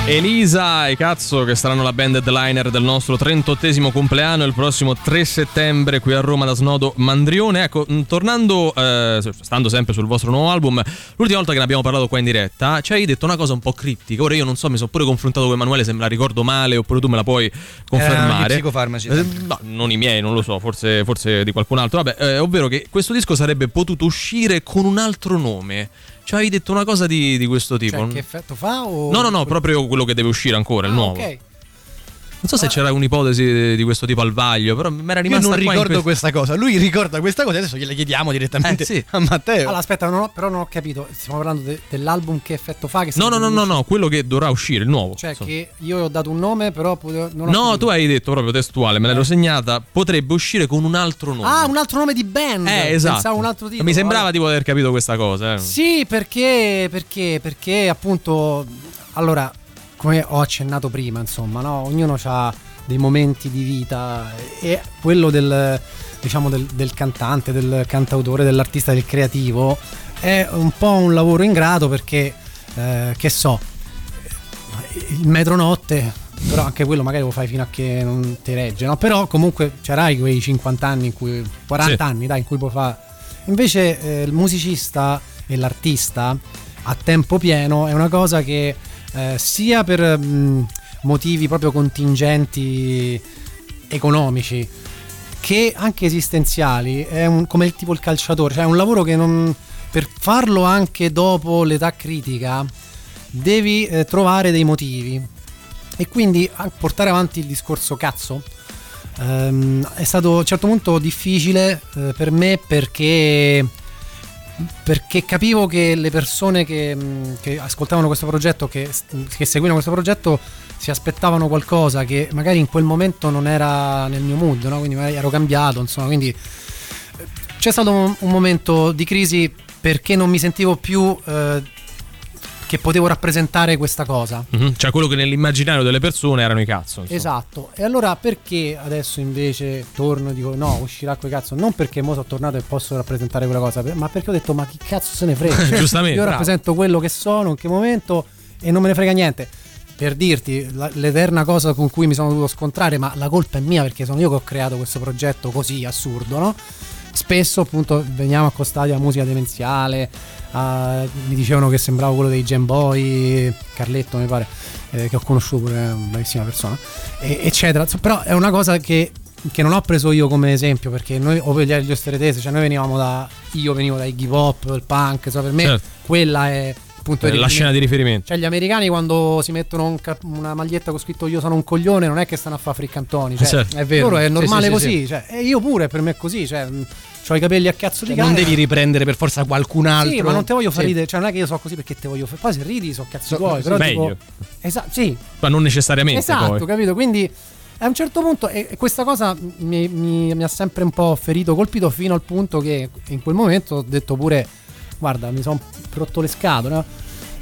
Elisa 0.09 0.87
e 0.87 0.97
Cazzo 0.97 1.43
che 1.43 1.57
saranno 1.57 1.83
la 1.83 1.93
band 1.93 2.15
headliner 2.15 2.71
del 2.71 2.85
nostro 2.85 3.17
38esimo 3.17 3.91
compleanno 3.91 4.45
il 4.45 4.55
prossimo 4.55 4.95
3 4.95 5.25
settembre 5.25 5.99
qui 5.99 6.13
a 6.13 6.21
Roma 6.21 6.45
da 6.45 6.55
Snodo 6.55 6.93
Mandrione. 6.99 7.65
Ecco, 7.65 7.85
mh, 7.89 8.03
tornando, 8.03 8.73
eh, 8.73 9.19
stando 9.41 9.69
sempre 9.69 9.93
sul 9.95 10.07
vostro 10.07 10.31
nuovo 10.31 10.49
album, 10.51 10.81
l'ultima 11.17 11.39
volta 11.39 11.51
che 11.51 11.59
ne 11.59 11.65
abbiamo 11.65 11.83
parlato 11.83 12.07
qua 12.07 12.21
in 12.21 12.25
diretta 12.25 12.81
ci 12.83 12.93
hai 12.93 13.05
detto 13.05 13.25
una 13.25 13.37
cosa 13.37 13.53
un 13.53 13.59
po' 13.59 13.73
criptica. 13.73 14.23
Ora 14.23 14.37
io 14.37 14.45
non 14.45 14.55
so, 14.55 14.71
mi 14.71 14.77
sono 14.77 14.89
pure 14.91 15.03
confrontato 15.05 15.47
con 15.47 15.57
Emanuele, 15.57 15.83
se 15.83 15.93
me 15.93 15.99
la 15.99 16.07
ricordo 16.07 16.45
male 16.45 16.77
oppure 16.77 17.01
tu 17.01 17.09
me 17.09 17.17
la 17.17 17.25
puoi 17.25 17.51
confermare. 17.89 18.55
gli 18.55 18.59
psicofarmaci, 18.59 19.09
Eh, 19.09 19.25
no, 19.49 19.59
non 19.63 19.91
i 19.91 19.97
miei, 19.97 20.21
non 20.21 20.35
lo 20.35 20.43
so, 20.43 20.61
forse, 20.61 21.03
forse 21.05 21.43
di 21.43 21.51
qualcun 21.51 21.79
altro. 21.79 22.01
Vabbè, 22.05 22.23
eh, 22.23 22.39
ovvero 22.39 22.69
che 22.69 22.87
questo 22.89 23.13
disco 23.13 23.35
sarebbe 23.35 23.67
potuto 23.67 24.05
uscire 24.05 24.63
con 24.63 24.85
un 24.85 24.99
altro 24.99 25.37
nome. 25.37 25.89
Ci 26.27 26.35
hai 26.35 26.49
detto 26.49 26.73
una 26.73 26.85
cosa 26.85 27.07
di, 27.07 27.39
di 27.39 27.47
questo 27.47 27.77
tipo. 27.77 27.99
Cioè, 27.99 28.09
che 28.09 28.19
effetto 28.19 28.57
fa? 28.57 28.83
O... 28.85 29.13
No, 29.13 29.23
no, 29.23 29.31
no, 29.31 29.45
proprio 29.45 29.87
quello 29.87 30.05
che 30.05 30.13
deve 30.13 30.27
uscire 30.29 30.57
ancora, 30.57 30.89
il 30.89 30.93
Ah, 30.93 30.97
nuovo. 30.97 31.21
ok. 31.23 31.39
So 32.49 32.57
se 32.57 32.69
c'era 32.69 32.93
un'ipotesi 32.93 33.77
di 33.77 33.83
questo 33.85 34.07
tipo 34.07 34.21
al 34.21 34.33
vaglio, 34.33 34.75
però 34.77 34.91
mi 34.91 35.03
era 35.11 35.21
Io 35.21 35.23
rimasta 35.23 35.49
non 35.49 35.57
qua 35.63 35.65
in 35.65 35.71
ricordo 35.71 35.95
que- 35.95 36.03
questa 36.03 36.31
cosa. 36.33 36.55
Lui 36.55 36.77
ricorda 36.79 37.21
questa 37.21 37.45
cosa, 37.45 37.59
adesso 37.59 37.77
gliele 37.77 37.95
chiediamo 37.95 38.33
direttamente 38.33 38.83
Eh, 38.83 38.87
sì. 38.87 39.05
a 39.11 39.19
Matteo. 39.21 39.63
Allora, 39.63 39.79
aspetta, 39.79 40.09
non 40.09 40.21
ho- 40.21 40.29
però 40.35 40.49
non 40.49 40.61
ho 40.61 40.67
capito. 40.71 41.07
Stiamo 41.13 41.39
parlando 41.41 41.63
de- 41.69 41.81
dell'album 41.89 42.41
che 42.43 42.55
effetto 42.55 42.89
fa? 42.89 43.05
Che 43.05 43.13
No, 43.17 43.29
no, 43.29 43.39
no, 43.39 43.49
no, 43.49 43.65
no. 43.65 43.83
quello 43.85 44.09
che 44.09 44.27
dovrà 44.27 44.51
uscire, 44.51 44.83
il 44.85 44.89
nuovo. 44.91 45.15
Cioè, 45.15 45.31
insomma. 45.31 45.49
che 45.51 45.71
io 45.79 45.99
ho 46.05 46.09
dato 46.09 46.31
un 46.31 46.39
nome, 46.39 46.73
però 46.73 46.97
potevo- 46.97 47.31
non 47.33 47.49
ho 47.49 47.51
No, 47.51 47.59
capito. 47.65 47.77
tu 47.79 47.87
hai 47.89 48.07
detto 48.07 48.31
proprio 48.33 48.53
testuale, 48.53 48.99
me 48.99 49.09
l'ero 49.09 49.25
segnata, 49.25 49.81
potrebbe 49.81 50.33
uscire 50.35 50.67
con 50.67 50.85
un 50.85 50.95
altro 50.95 51.33
nome. 51.35 51.49
Ah, 51.49 51.65
un 51.67 51.77
altro 51.77 51.99
nome 51.99 52.13
di 52.13 52.25
band. 52.25 52.67
Eh, 52.67 52.93
esatto. 52.93 53.15
Pensavo 53.15 53.37
un 53.39 53.45
altro 53.45 53.67
titolo. 53.69 53.85
Mi 53.89 53.95
sembrava 53.95 54.25
vabbè. 54.25 54.33
di 54.33 54.39
poter 54.39 54.63
capito 54.63 54.91
questa 54.91 55.17
cosa. 55.17 55.55
eh. 55.55 55.59
Sì, 55.59 56.05
perché, 56.09 56.89
perché, 56.91 57.39
perché 57.43 57.89
appunto, 57.89 58.65
allora, 59.15 59.51
come 59.97 60.25
ho 60.27 60.41
accennato 60.41 60.89
prima, 60.89 61.21
insomma, 61.21 61.61
no? 61.61 61.85
ognuno 61.87 62.17
ha 62.23 62.55
dei 62.85 62.99
momenti 62.99 63.51
di 63.51 63.65
vita 63.65 64.33
e 64.61 64.81
quello 65.01 65.31
del, 65.31 65.81
diciamo, 66.21 66.49
del, 66.49 66.65
del 66.67 66.95
cantante, 66.95 67.53
del 67.53 67.85
cantautore, 67.87 68.45
dell'artista, 68.45 68.93
del 68.93 69.05
creativo 69.05 69.77
è 70.21 70.49
un 70.53 70.71
po' 70.77 70.93
un 70.93 71.13
lavoro 71.13 71.43
ingrato 71.43 71.89
perché, 71.89 72.35
eh, 72.75 73.15
che 73.17 73.29
so, 73.29 73.59
il 75.09 75.27
metronotte, 75.29 76.13
però 76.49 76.65
anche 76.65 76.85
quello 76.85 77.03
magari 77.03 77.23
lo 77.23 77.31
fai 77.31 77.47
fino 77.47 77.63
a 77.63 77.67
che 77.71 78.03
non 78.03 78.39
ti 78.43 78.55
regge, 78.55 78.87
no? 78.87 78.97
Però 78.97 79.27
comunque 79.27 79.73
c'erai 79.83 80.19
quei 80.19 80.41
50 80.41 80.87
anni 80.87 81.07
in 81.07 81.13
cui 81.13 81.45
40 81.67 81.97
Sì. 81.97 82.11
anni, 82.11 82.27
dai, 82.27 82.39
in 82.39 82.45
cui 82.45 82.57
puoi 82.59 82.71
fare. 82.71 82.97
Invece 83.47 84.01
eh, 84.01 84.23
il 84.23 84.33
musicista 84.33 85.21
e 85.47 85.57
l'artista 85.57 86.37
a 86.89 86.97
tempo 87.03 87.39
pieno 87.39 87.87
è 87.87 87.93
una 87.93 88.09
cosa 88.09 88.43
che 88.43 88.75
eh, 89.17 89.37
sia 89.39 89.83
per 89.85 90.19
mh, 90.19 90.67
motivi 91.03 91.49
proprio 91.49 91.73
contingenti 91.73 93.21
economici 93.89 94.69
che 95.41 95.73
anche 95.77 96.07
esistenziali 96.07 97.05
è 97.05 97.27
un- 97.27 97.47
come 97.47 97.67
il 97.67 97.75
tipo 97.75 97.93
il 97.93 98.01
calciatore, 98.01 98.55
cioè 98.55 98.65
è 98.65 98.67
un 98.67 98.77
lavoro 98.77 99.03
che 99.03 99.15
non 99.17 99.55
per 99.91 100.09
farlo 100.19 100.65
anche 100.65 101.13
dopo 101.13 101.63
l'età 101.63 101.93
critica 101.93 102.65
devi 103.31 103.87
eh, 103.87 104.05
trovare 104.05 104.51
dei 104.51 104.65
motivi. 104.65 105.25
E 105.99 106.09
quindi 106.09 106.51
portare 106.79 107.09
avanti 107.11 107.39
il 107.39 107.47
discorso 107.47 107.97
cazzo 107.97 108.43
ehm, 109.21 109.87
è 109.95 110.05
stato 110.05 110.35
a 110.35 110.39
un 110.41 110.45
certo 110.45 110.67
punto 110.67 110.99
difficile 110.99 111.81
eh, 111.95 112.13
per 112.15 112.31
me 112.31 112.61
perché 112.67 113.65
perché 114.83 115.25
capivo 115.25 115.67
che 115.67 115.95
le 115.95 116.11
persone 116.11 116.65
che, 116.65 116.95
mh, 116.95 117.39
che 117.41 117.59
ascoltavano 117.59 118.07
questo 118.07 118.27
progetto, 118.27 118.69
che, 118.69 118.89
che 119.37 119.45
seguivano 119.45 119.75
questo 119.75 119.91
progetto, 119.91 120.39
si 120.79 120.91
aspettavano 120.91 121.49
qualcosa 121.49 122.05
che 122.05 122.29
magari 122.33 122.59
in 122.59 122.67
quel 122.67 122.85
momento 122.85 123.31
non 123.31 123.47
era 123.47 124.07
nel 124.09 124.23
mio 124.23 124.37
mood, 124.37 124.65
no? 124.65 124.79
quindi 124.79 124.95
magari 124.95 125.17
ero 125.17 125.31
cambiato, 125.31 125.81
insomma, 125.81 126.07
quindi 126.07 126.29
eh, 126.29 127.27
c'è 127.59 127.71
stato 127.71 127.91
un, 127.91 128.15
un 128.19 128.31
momento 128.31 128.93
di 128.93 129.05
crisi 129.05 129.53
perché 129.81 130.17
non 130.17 130.31
mi 130.31 130.39
sentivo 130.39 130.77
più 130.77 131.17
eh, 131.25 131.63
che 132.67 132.79
potevo 132.79 133.07
rappresentare 133.07 133.77
questa 133.77 134.05
cosa. 134.05 134.45
Mhm. 134.49 134.75
Cioè 134.77 134.91
quello 134.91 135.07
che 135.07 135.15
nell'immaginario 135.15 135.83
delle 135.83 136.01
persone 136.01 136.43
erano 136.43 136.61
i 136.61 136.65
cazzo. 136.65 137.01
insomma. 137.01 137.17
Esatto, 137.19 137.71
e 137.75 137.85
allora 137.85 138.17
perché 138.17 138.77
adesso 138.83 139.21
invece 139.21 139.87
torno 139.95 140.31
e 140.31 140.35
dico 140.35 140.55
no, 140.55 140.79
uscirà 140.83 141.17
quel 141.17 141.31
cazzo? 141.31 141.55
Non 141.55 141.73
perché 141.73 142.03
mo 142.03 142.13
sono 142.13 142.25
tornato 142.27 142.57
e 142.57 142.63
posso 142.63 142.97
rappresentare 142.97 143.45
quella 143.47 143.61
cosa, 143.61 143.83
ma 143.95 144.09
perché 144.09 144.31
ho 144.31 144.33
detto 144.33 144.53
ma 144.55 144.67
chi 144.67 144.79
cazzo 144.79 145.15
se 145.15 145.27
ne 145.27 145.35
frega? 145.35 145.55
Cioè, 145.67 145.79
Giustamente, 145.79 146.17
Io 146.17 146.23
bravo. 146.23 146.31
rappresento 146.39 146.75
quello 146.75 146.99
che 146.99 147.09
sono, 147.09 147.51
in 147.51 147.57
che 147.57 147.69
momento 147.69 148.27
e 148.61 148.71
non 148.71 148.83
me 148.83 148.89
ne 148.89 148.95
frega 148.95 149.13
niente. 149.13 149.49
Per 149.97 150.15
dirti 150.15 150.69
la- 150.75 150.91
l'eterna 150.95 151.45
cosa 151.45 151.73
con 151.73 151.89
cui 151.89 152.07
mi 152.07 152.13
sono 152.15 152.29
dovuto 152.29 152.49
scontrare, 152.49 152.99
ma 152.99 153.13
la 153.15 153.29
colpa 153.31 153.57
è 153.59 153.61
mia 153.63 153.83
perché 153.83 154.05
sono 154.05 154.21
io 154.21 154.29
che 154.29 154.35
ho 154.35 154.43
creato 154.45 154.77
questo 154.77 154.99
progetto 155.01 155.51
così 155.51 155.85
assurdo, 155.87 156.39
no? 156.39 156.55
Spesso 157.17 157.63
appunto 157.63 158.05
veniamo 158.15 158.47
accostati 158.47 158.91
alla 158.91 158.99
musica 159.01 159.25
demenziale, 159.25 160.09
a- 160.51 161.03
mi 161.29 161.35
dicevano 161.35 161.71
che 161.71 161.79
sembravo 161.79 162.15
quello 162.15 162.29
dei 162.29 162.45
Gen 162.45 162.67
Boy, 162.67 163.51
Carletto 163.75 164.19
mi 164.19 164.27
pare, 164.27 164.47
eh, 164.91 165.09
che 165.09 165.17
ho 165.17 165.21
conosciuto 165.21 165.65
pure, 165.65 165.75
è 165.77 165.93
una 165.93 166.07
bravissima 166.11 166.45
persona, 166.45 166.77
e- 167.21 167.41
eccetera. 167.43 167.87
Però 167.99 168.21
è 168.21 168.33
una 168.35 168.51
cosa 168.51 168.77
che, 168.77 169.13
che 169.51 169.63
non 169.63 169.73
ho 169.73 169.81
preso 169.81 170.13
io 170.13 170.29
come 170.29 170.53
esempio 170.53 170.91
perché 170.91 171.19
noi, 171.19 171.39
o 171.43 171.53
per 171.55 171.67
gli 171.67 171.91
osteretesi, 171.91 172.41
cioè 172.41 172.53
noi 172.53 172.61
venivamo 172.61 172.99
da, 172.99 173.27
io 173.53 173.73
venivo 173.73 173.97
dai 173.97 174.15
give 174.15 174.37
up, 174.37 174.65
il 174.75 174.83
punk, 174.87 175.25
insomma, 175.27 175.45
per 175.45 175.53
me 175.55 175.63
Certo. 175.63 175.87
quella 176.05 176.51
è 176.51 176.75
appunto 177.07 177.27
Eh, 177.27 177.37
La 177.37 177.47
scena 177.47 177.71
di 177.71 177.79
riferimento. 177.79 178.27
cioè, 178.29 178.37
gli 178.37 178.45
americani 178.45 178.89
quando 178.89 179.41
si 179.43 179.53
mettono 179.53 179.87
un 179.87 180.01
cap- 180.01 180.25
una 180.25 180.55
maglietta 180.55 180.91
con 180.91 180.99
scritto 180.99 181.27
io 181.29 181.39
sono 181.41 181.55
un 181.55 181.63
coglione, 181.63 182.09
non 182.09 182.19
è 182.19 182.27
che 182.27 182.37
stanno 182.37 182.57
a 182.57 182.59
fare 182.59 182.77
friccantoni. 182.77 183.37
Cioè, 183.37 183.47
Certo. 183.47 183.77
È 183.77 183.85
vero. 183.85 184.09
Loro 184.09 184.19
è 184.19 184.29
normale 184.29 184.63
sì, 184.63 184.67
sì, 184.67 184.73
così. 184.73 184.99
sì. 185.03 185.07
Cioè, 185.07 185.25
e 185.29 185.43
io 185.43 185.61
pure 185.61 185.87
per 185.87 186.03
me 186.03 186.11
è 186.11 186.17
così. 186.17 186.47
Cioè, 186.47 186.67
ho 187.29 187.35
i 187.35 187.41
capelli 187.41 187.69
a 187.69 187.73
cazzo 187.73 188.05
di 188.05 188.11
Cioè, 188.15 188.17
cane. 188.19 188.29
non 188.33 188.35
devi 188.35 188.55
riprendere 188.55 189.05
per 189.05 189.17
forza 189.17 189.45
qualcun 189.45 189.87
altro. 189.87 190.11
Sì, 190.17 190.21
ma 190.23 190.33
non 190.33 190.45
te 190.45 190.53
voglio 190.53 190.71
far 190.71 190.83
Sì. 190.83 190.89
ridere. 190.89 191.07
Cioè, 191.07 191.21
non 191.21 191.29
è 191.29 191.33
che 191.33 191.39
io 191.39 191.47
so 191.47 191.59
così 191.59 191.75
perché 191.77 191.95
te 191.97 192.09
voglio 192.09 192.27
fare. 192.27 192.41
Poi 192.41 192.53
se 192.53 192.63
ridi 192.65 192.93
so 192.93 193.07
cazzi 193.09 193.29
So- 193.29 193.37
tuoi. 193.37 193.63
Però 193.63 193.77
meglio. 193.77 194.17
tipo. 194.17 194.17
Esatto, 194.61 194.89
sì, 194.91 195.17
Ma 195.41 195.49
non 195.49 195.63
necessariamente 195.63 196.21
esatto, 196.21 196.57
poi. 196.57 196.67
capito? 196.67 196.95
Quindi 196.95 197.31
a 197.79 197.87
un 197.87 197.95
certo 197.95 198.21
punto, 198.21 198.49
e 198.49 198.69
questa 198.77 199.05
cosa 199.05 199.37
mi, 199.59 199.87
mi- 199.89 200.35
mi 200.35 200.43
ha 200.43 200.49
sempre 200.49 200.83
un 200.83 200.91
po' 200.91 201.15
ferito, 201.21 201.55
colpito 201.55 201.91
fino 201.91 202.15
al 202.15 202.23
punto 202.23 202.59
che 202.59 202.89
in 203.09 203.23
quel 203.23 203.35
momento 203.35 203.77
ho 203.77 203.85
detto 203.87 204.17
pure, 204.17 204.47
guarda, 204.99 205.31
mi 205.31 205.43
sono 205.43 205.61
rotto 205.95 206.21
le 206.21 206.29
scatole. 206.29 206.75
no? 206.75 206.85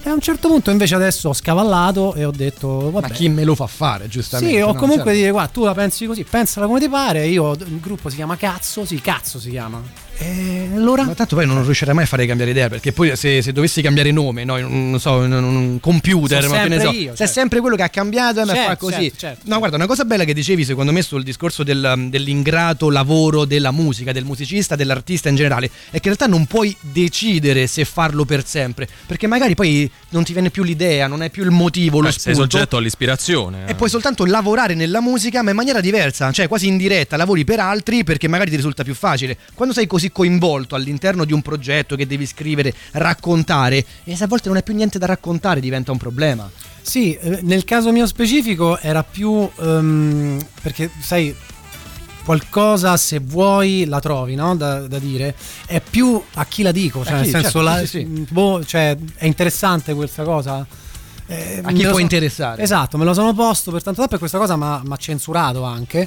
E 0.06 0.10
a 0.10 0.12
un 0.12 0.20
certo 0.20 0.48
punto 0.48 0.70
invece 0.70 0.94
adesso 0.94 1.30
ho 1.30 1.32
scavallato 1.32 2.12
e 2.14 2.26
ho 2.26 2.30
detto, 2.30 2.90
vabbè. 2.90 3.08
Ma 3.08 3.14
chi 3.14 3.28
me 3.30 3.42
lo 3.42 3.54
fa 3.54 3.66
fare, 3.66 4.06
giustamente? 4.06 4.54
Sì, 4.54 4.60
o 4.60 4.66
no? 4.66 4.74
comunque 4.74 5.04
Certo. 5.04 5.18
dire, 5.18 5.30
guarda, 5.30 5.50
tu 5.50 5.64
la 5.64 5.72
pensi 5.72 6.04
così, 6.06 6.24
pensala 6.24 6.66
come 6.66 6.78
ti 6.78 6.88
pare. 6.90 7.26
Io, 7.26 7.52
il 7.52 7.80
gruppo 7.80 8.10
si 8.10 8.16
chiama 8.16 8.36
Cazzo, 8.36 8.84
sì, 8.84 9.00
Cazzo 9.00 9.40
si 9.40 9.48
chiama. 9.48 9.80
E 10.16 10.68
allora? 10.72 11.02
Ma 11.04 11.14
tanto 11.14 11.34
poi 11.36 11.46
non 11.46 11.62
riuscirai 11.64 11.94
mai 11.94 12.04
a 12.04 12.06
fare 12.06 12.24
cambiare 12.26 12.50
idea, 12.52 12.68
perché 12.68 12.92
poi 12.92 13.16
se, 13.16 13.42
se 13.42 13.52
dovessi 13.52 13.82
cambiare 13.82 14.10
nome, 14.12 14.44
no, 14.44 14.56
non 14.58 14.98
so, 15.00 15.12
un, 15.14 15.32
un 15.32 15.80
computer, 15.80 16.42
Sono 16.42 16.54
ma 16.54 16.62
che 16.62 16.68
ne 16.68 16.78
sempre 16.78 16.92
so, 16.92 17.00
io, 17.00 17.06
sei 17.08 17.16
certo. 17.16 17.32
sempre 17.32 17.60
quello 17.60 17.76
che 17.76 17.82
ha 17.82 17.88
cambiato 17.88 18.40
e 18.40 18.44
mi 18.44 18.48
Certo, 18.50 18.64
fa 18.64 18.76
così. 18.76 18.92
certo, 18.94 19.16
certo, 19.18 19.26
no, 19.26 19.42
certo. 19.44 19.58
guarda, 19.58 19.76
una 19.76 19.86
cosa 19.86 20.04
bella 20.04 20.24
che 20.24 20.32
dicevi 20.34 20.64
secondo 20.64 20.92
me 20.92 21.02
sul 21.02 21.22
discorso 21.24 21.62
del- 21.64 22.06
dell'ingrato 22.08 22.90
lavoro 22.90 23.44
della 23.44 23.70
musica, 23.72 24.12
del 24.12 24.24
musicista, 24.24 24.76
dell'artista 24.76 25.28
in 25.28 25.34
generale, 25.36 25.66
è 25.66 26.00
che 26.00 26.08
in 26.08 26.14
realtà 26.16 26.26
non 26.26 26.46
puoi 26.46 26.74
decidere 26.80 27.66
se 27.66 27.84
farlo 27.84 28.24
per 28.24 28.46
sempre, 28.46 28.88
perché 29.06 29.26
magari 29.26 29.54
poi 29.54 29.90
non 30.10 30.22
ti 30.24 30.32
viene 30.32 30.50
più 30.50 30.62
l'idea, 30.62 31.06
non 31.06 31.20
hai 31.22 31.30
più 31.30 31.42
il 31.44 31.50
motivo, 31.50 32.00
lo 32.00 32.08
Eh, 32.08 32.12
sei 32.12 32.34
spunto. 32.34 32.50
soggetto 32.50 32.76
all'ispirazione. 32.76 33.64
E 33.66 33.74
puoi 33.74 33.90
soltanto 33.90 34.24
lavorare 34.24 34.74
nella 34.74 35.00
musica, 35.00 35.42
ma 35.42 35.50
in 35.50 35.56
maniera 35.56 35.80
diversa, 35.80 36.30
cioè 36.32 36.46
quasi 36.48 36.66
in 36.68 36.76
diretta, 36.76 37.16
lavori 37.16 37.44
per 37.44 37.58
altri 37.60 38.04
perché 38.04 38.28
magari 38.28 38.50
ti 38.50 38.56
risulta 38.56 38.84
più 38.84 38.94
facile. 38.94 39.36
Quando 39.54 39.74
sei 39.74 39.86
così 39.86 40.03
coinvolto 40.12 40.74
all'interno 40.74 41.24
di 41.24 41.32
un 41.32 41.42
progetto 41.42 41.96
che 41.96 42.06
devi 42.06 42.26
scrivere, 42.26 42.72
raccontare, 42.92 43.84
e 44.04 44.16
se 44.16 44.24
a 44.24 44.26
volte 44.26 44.48
non 44.48 44.56
hai 44.56 44.62
più 44.62 44.74
niente 44.74 44.98
da 44.98 45.06
raccontare 45.06 45.60
diventa 45.60 45.92
un 45.92 45.98
problema. 45.98 46.50
Sì, 46.82 47.14
eh, 47.14 47.38
nel 47.42 47.64
caso 47.64 47.92
mio 47.92 48.06
specifico 48.06 48.78
era 48.78 49.02
più 49.02 49.48
ehm, 49.58 50.44
perché 50.62 50.90
sai 51.00 51.34
qualcosa 52.24 52.96
se 52.96 53.20
vuoi 53.20 53.84
la 53.86 54.00
trovi, 54.00 54.34
no? 54.34 54.56
Da, 54.56 54.86
da 54.86 54.98
dire, 54.98 55.34
è 55.66 55.80
più 55.80 56.20
a 56.34 56.44
chi 56.46 56.62
la 56.62 56.72
dico, 56.72 57.04
cioè 57.04 57.14
chi, 57.16 57.20
nel 57.20 57.30
senso 57.30 57.42
certo, 57.42 57.60
la- 57.60 57.78
sì, 57.80 57.86
sì, 57.86 57.98
sì. 57.98 58.26
boh, 58.30 58.64
cioè, 58.64 58.96
è 59.16 59.26
interessante 59.26 59.94
questa 59.94 60.24
cosa. 60.24 60.66
Eh, 61.26 61.60
A 61.62 61.72
chi 61.72 61.82
può 61.82 61.92
so- 61.94 61.98
interessare. 61.98 62.62
Esatto, 62.62 62.98
me 62.98 63.04
lo 63.04 63.14
sono 63.14 63.32
posto 63.34 63.70
per 63.70 63.82
tanto 63.82 64.00
tempo 64.00 64.16
e 64.16 64.18
questa 64.18 64.38
cosa 64.38 64.56
mi 64.56 64.64
ha 64.92 64.96
censurato 64.96 65.62
anche. 65.62 66.06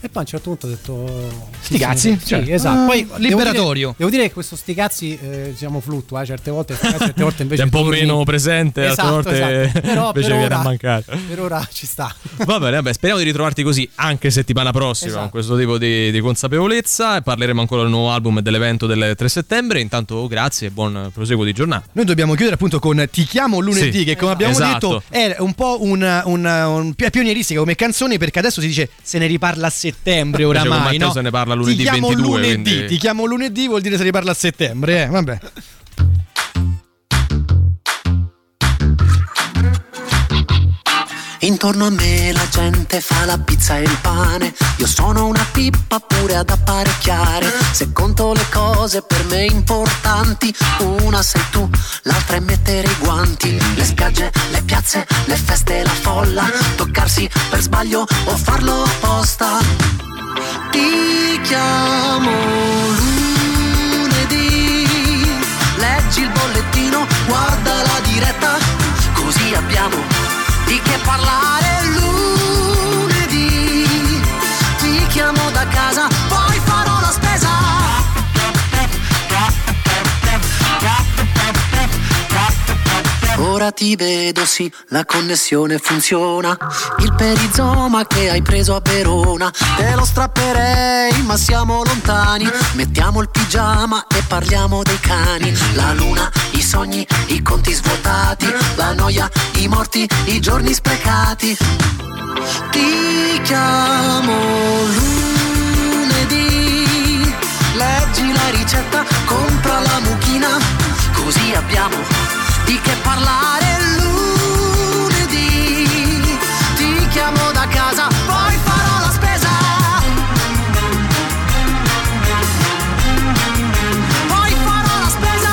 E 0.00 0.08
poi 0.08 0.18
a 0.18 0.20
un 0.20 0.26
certo 0.26 0.50
punto 0.50 0.66
ho 0.66 0.70
detto 0.70 1.48
Sti 1.60 1.78
cazzi? 1.78 2.16
Sì, 2.22 2.26
Cioè, 2.26 2.44
esatto. 2.52 2.80
ah, 2.82 2.86
Poi 2.86 3.02
devo 3.04 3.16
liberatorio. 3.18 3.72
dire- 3.72 3.94
Devo 3.96 4.10
dire, 4.10 4.22
che 4.28 4.32
questo 4.32 4.54
sti 4.56 4.74
cazzi 4.74 5.18
eh, 5.20 5.48
diciamo 5.50 5.80
fluttua, 5.80 6.22
eh, 6.22 6.26
certe 6.26 6.50
volte, 6.52 6.76
certe 6.80 7.14
volte 7.22 7.42
invece 7.42 7.62
Sei 7.62 7.64
un 7.64 7.70
po' 7.70 7.82
torni- 7.88 8.00
meno 8.00 8.22
presente, 8.24 8.86
altre 8.86 8.92
Esatto, 8.92 9.10
volte 9.12 9.64
esatto. 9.66 9.80
Però 9.86 10.06
invece 10.06 10.28
per 10.28 10.36
viene 10.38 10.44
ora, 10.44 10.58
a 10.58 10.62
mancare. 10.62 11.04
Per 11.28 11.40
ora 11.40 11.68
ci 11.72 11.86
sta. 11.86 12.14
Va 12.44 12.58
bene, 12.60 12.76
vabbè, 12.76 12.92
speriamo 12.92 13.20
di 13.20 13.26
ritrovarti 13.28 13.62
così 13.64 13.88
anche 13.96 14.30
settimana 14.30 14.70
prossima 14.70 15.08
Esatto. 15.10 15.22
con 15.22 15.30
questo 15.30 15.56
tipo 15.58 15.78
di, 15.78 16.10
di 16.12 16.20
consapevolezza. 16.20 17.16
E 17.16 17.22
parleremo 17.22 17.60
ancora 17.60 17.82
del 17.82 17.90
nuovo 17.90 18.10
album 18.10 18.38
e 18.38 18.42
dell'evento 18.42 18.86
del 18.86 19.14
3 19.16 19.28
settembre. 19.28 19.80
Intanto, 19.80 20.26
grazie 20.28 20.68
e 20.68 20.70
buon 20.70 21.10
proseguo 21.12 21.44
di 21.44 21.52
giornata. 21.52 21.86
Noi 21.92 22.04
dobbiamo 22.04 22.34
chiudere 22.34 22.54
appunto 22.54 22.78
con 22.78 23.06
Ti 23.10 23.24
chiamo 23.24 23.58
lunedì, 23.58 23.98
Sì. 23.98 24.04
che 24.04 24.16
come 24.16 24.30
abbiamo 24.32 24.52
Esatto. 24.52 24.88
detto 24.88 25.02
è 25.08 25.36
un 25.40 25.54
po' 25.54 25.78
un, 25.82 26.22
un, 26.24 26.44
un- 26.44 26.94
è 26.96 27.10
pionieristica 27.10 27.58
come 27.60 27.74
canzone 27.74 28.16
perché 28.18 28.38
adesso 28.38 28.60
si 28.60 28.68
dice 28.68 28.88
se 29.02 29.18
ne 29.18 29.26
riparla 29.26 29.66
a 29.66 29.70
settembre 29.92 30.44
oramai, 30.44 30.78
Matteo 30.78 31.06
no? 31.06 31.12
se 31.12 31.20
ne 31.22 31.30
parla 31.30 31.54
lunedì 31.54 31.76
ti 31.76 31.82
chiamo 31.82 32.08
22, 32.08 32.26
lunedì, 32.30 32.62
quindi- 32.62 32.86
ti 32.86 32.96
chiamo 32.96 33.24
lunedì 33.24 33.66
vuol 33.66 33.80
dire 33.80 33.94
se 33.94 34.00
ne 34.00 34.06
riparla 34.06 34.30
a 34.30 34.34
settembre, 34.34 35.02
eh, 35.02 35.06
vabbè. 35.06 35.38
Intorno 41.48 41.86
a 41.86 41.90
me 41.90 42.30
la 42.30 42.46
gente 42.50 43.00
fa 43.00 43.24
la 43.24 43.38
pizza 43.38 43.78
e 43.78 43.82
il 43.82 43.98
pane. 44.02 44.54
Io 44.76 44.86
sono 44.86 45.26
una 45.26 45.46
pippa 45.50 45.98
pure 45.98 46.36
ad 46.36 46.50
apparecchiare. 46.50 47.50
Se 47.72 47.90
conto 47.90 48.34
le 48.34 48.44
cose 48.50 49.00
per 49.00 49.24
me 49.24 49.46
importanti, 49.46 50.54
una 51.04 51.22
sei 51.22 51.40
tu, 51.50 51.66
l'altra 52.02 52.36
è 52.36 52.40
mettere 52.40 52.86
i 52.86 52.96
guanti. 52.98 53.58
Le 53.76 53.84
spiagge, 53.84 54.30
le 54.50 54.60
piazze, 54.62 55.06
le 55.24 55.36
feste, 55.36 55.82
la 55.82 55.88
folla. 55.88 56.44
Toccarsi 56.76 57.26
per 57.48 57.62
sbaglio 57.62 58.00
o 58.24 58.36
farlo 58.36 58.82
apposta. 58.82 59.58
Ti 60.70 61.40
chiamo 61.44 62.30
lunedì, 62.30 63.37
Ti 83.74 83.94
vedo, 83.96 84.44
sì, 84.44 84.72
la 84.88 85.04
connessione 85.04 85.78
funziona. 85.78 86.56
Il 86.98 87.14
perizoma 87.14 88.04
che 88.06 88.28
hai 88.28 88.42
preso 88.42 88.74
a 88.74 88.80
Verona, 88.82 89.52
te 89.76 89.94
lo 89.94 90.04
strapperei, 90.04 91.22
ma 91.22 91.36
siamo 91.36 91.84
lontani. 91.84 92.50
Mettiamo 92.72 93.20
il 93.20 93.28
pigiama 93.30 94.06
e 94.08 94.24
parliamo 94.26 94.82
dei 94.82 94.98
cani. 94.98 95.54
La 95.74 95.92
luna, 95.92 96.28
i 96.52 96.62
sogni, 96.62 97.06
i 97.26 97.40
conti 97.42 97.72
svuotati, 97.72 98.52
la 98.74 98.94
noia, 98.94 99.30
i 99.56 99.68
morti, 99.68 100.08
i 100.24 100.40
giorni 100.40 100.74
sprecati. 100.74 101.56
Ti 102.70 103.40
chiamo 103.42 104.34
lunedì, 106.06 107.32
leggi 107.74 108.32
la 108.32 108.48
ricetta, 108.50 109.04
compra 109.24 109.80
la 109.82 110.00
mucchina, 110.00 110.48
così 111.12 111.52
abbiamo 111.54 112.37
di 112.68 112.78
che 112.82 112.94
parlare 113.02 113.66
lunedì. 113.96 115.86
Ti 116.76 117.08
chiamo 117.08 117.50
da 117.52 117.66
casa, 117.66 118.08
poi 118.26 118.54
farò 118.62 119.00
la 119.06 119.10
spesa. 119.10 119.48
Poi 124.28 124.52
farò 124.66 124.98
la 125.04 125.08
spesa. 125.16 125.52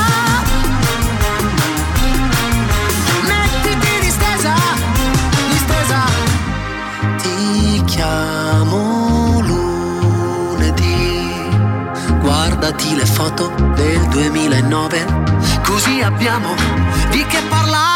Mettiti 3.30 3.94
distesa, 4.02 4.54
distesa. 5.52 6.02
Ti 7.22 7.82
chiamo 7.86 9.40
lunedì. 9.40 10.94
Guardati 12.20 12.96
le 12.96 13.06
foto 13.06 13.54
del 13.76 14.06
2009, 14.10 15.25
così 15.66 16.02
abbiamo 16.02 16.56
di 17.10 17.26
che 17.26 17.42
parlare. 17.50 17.95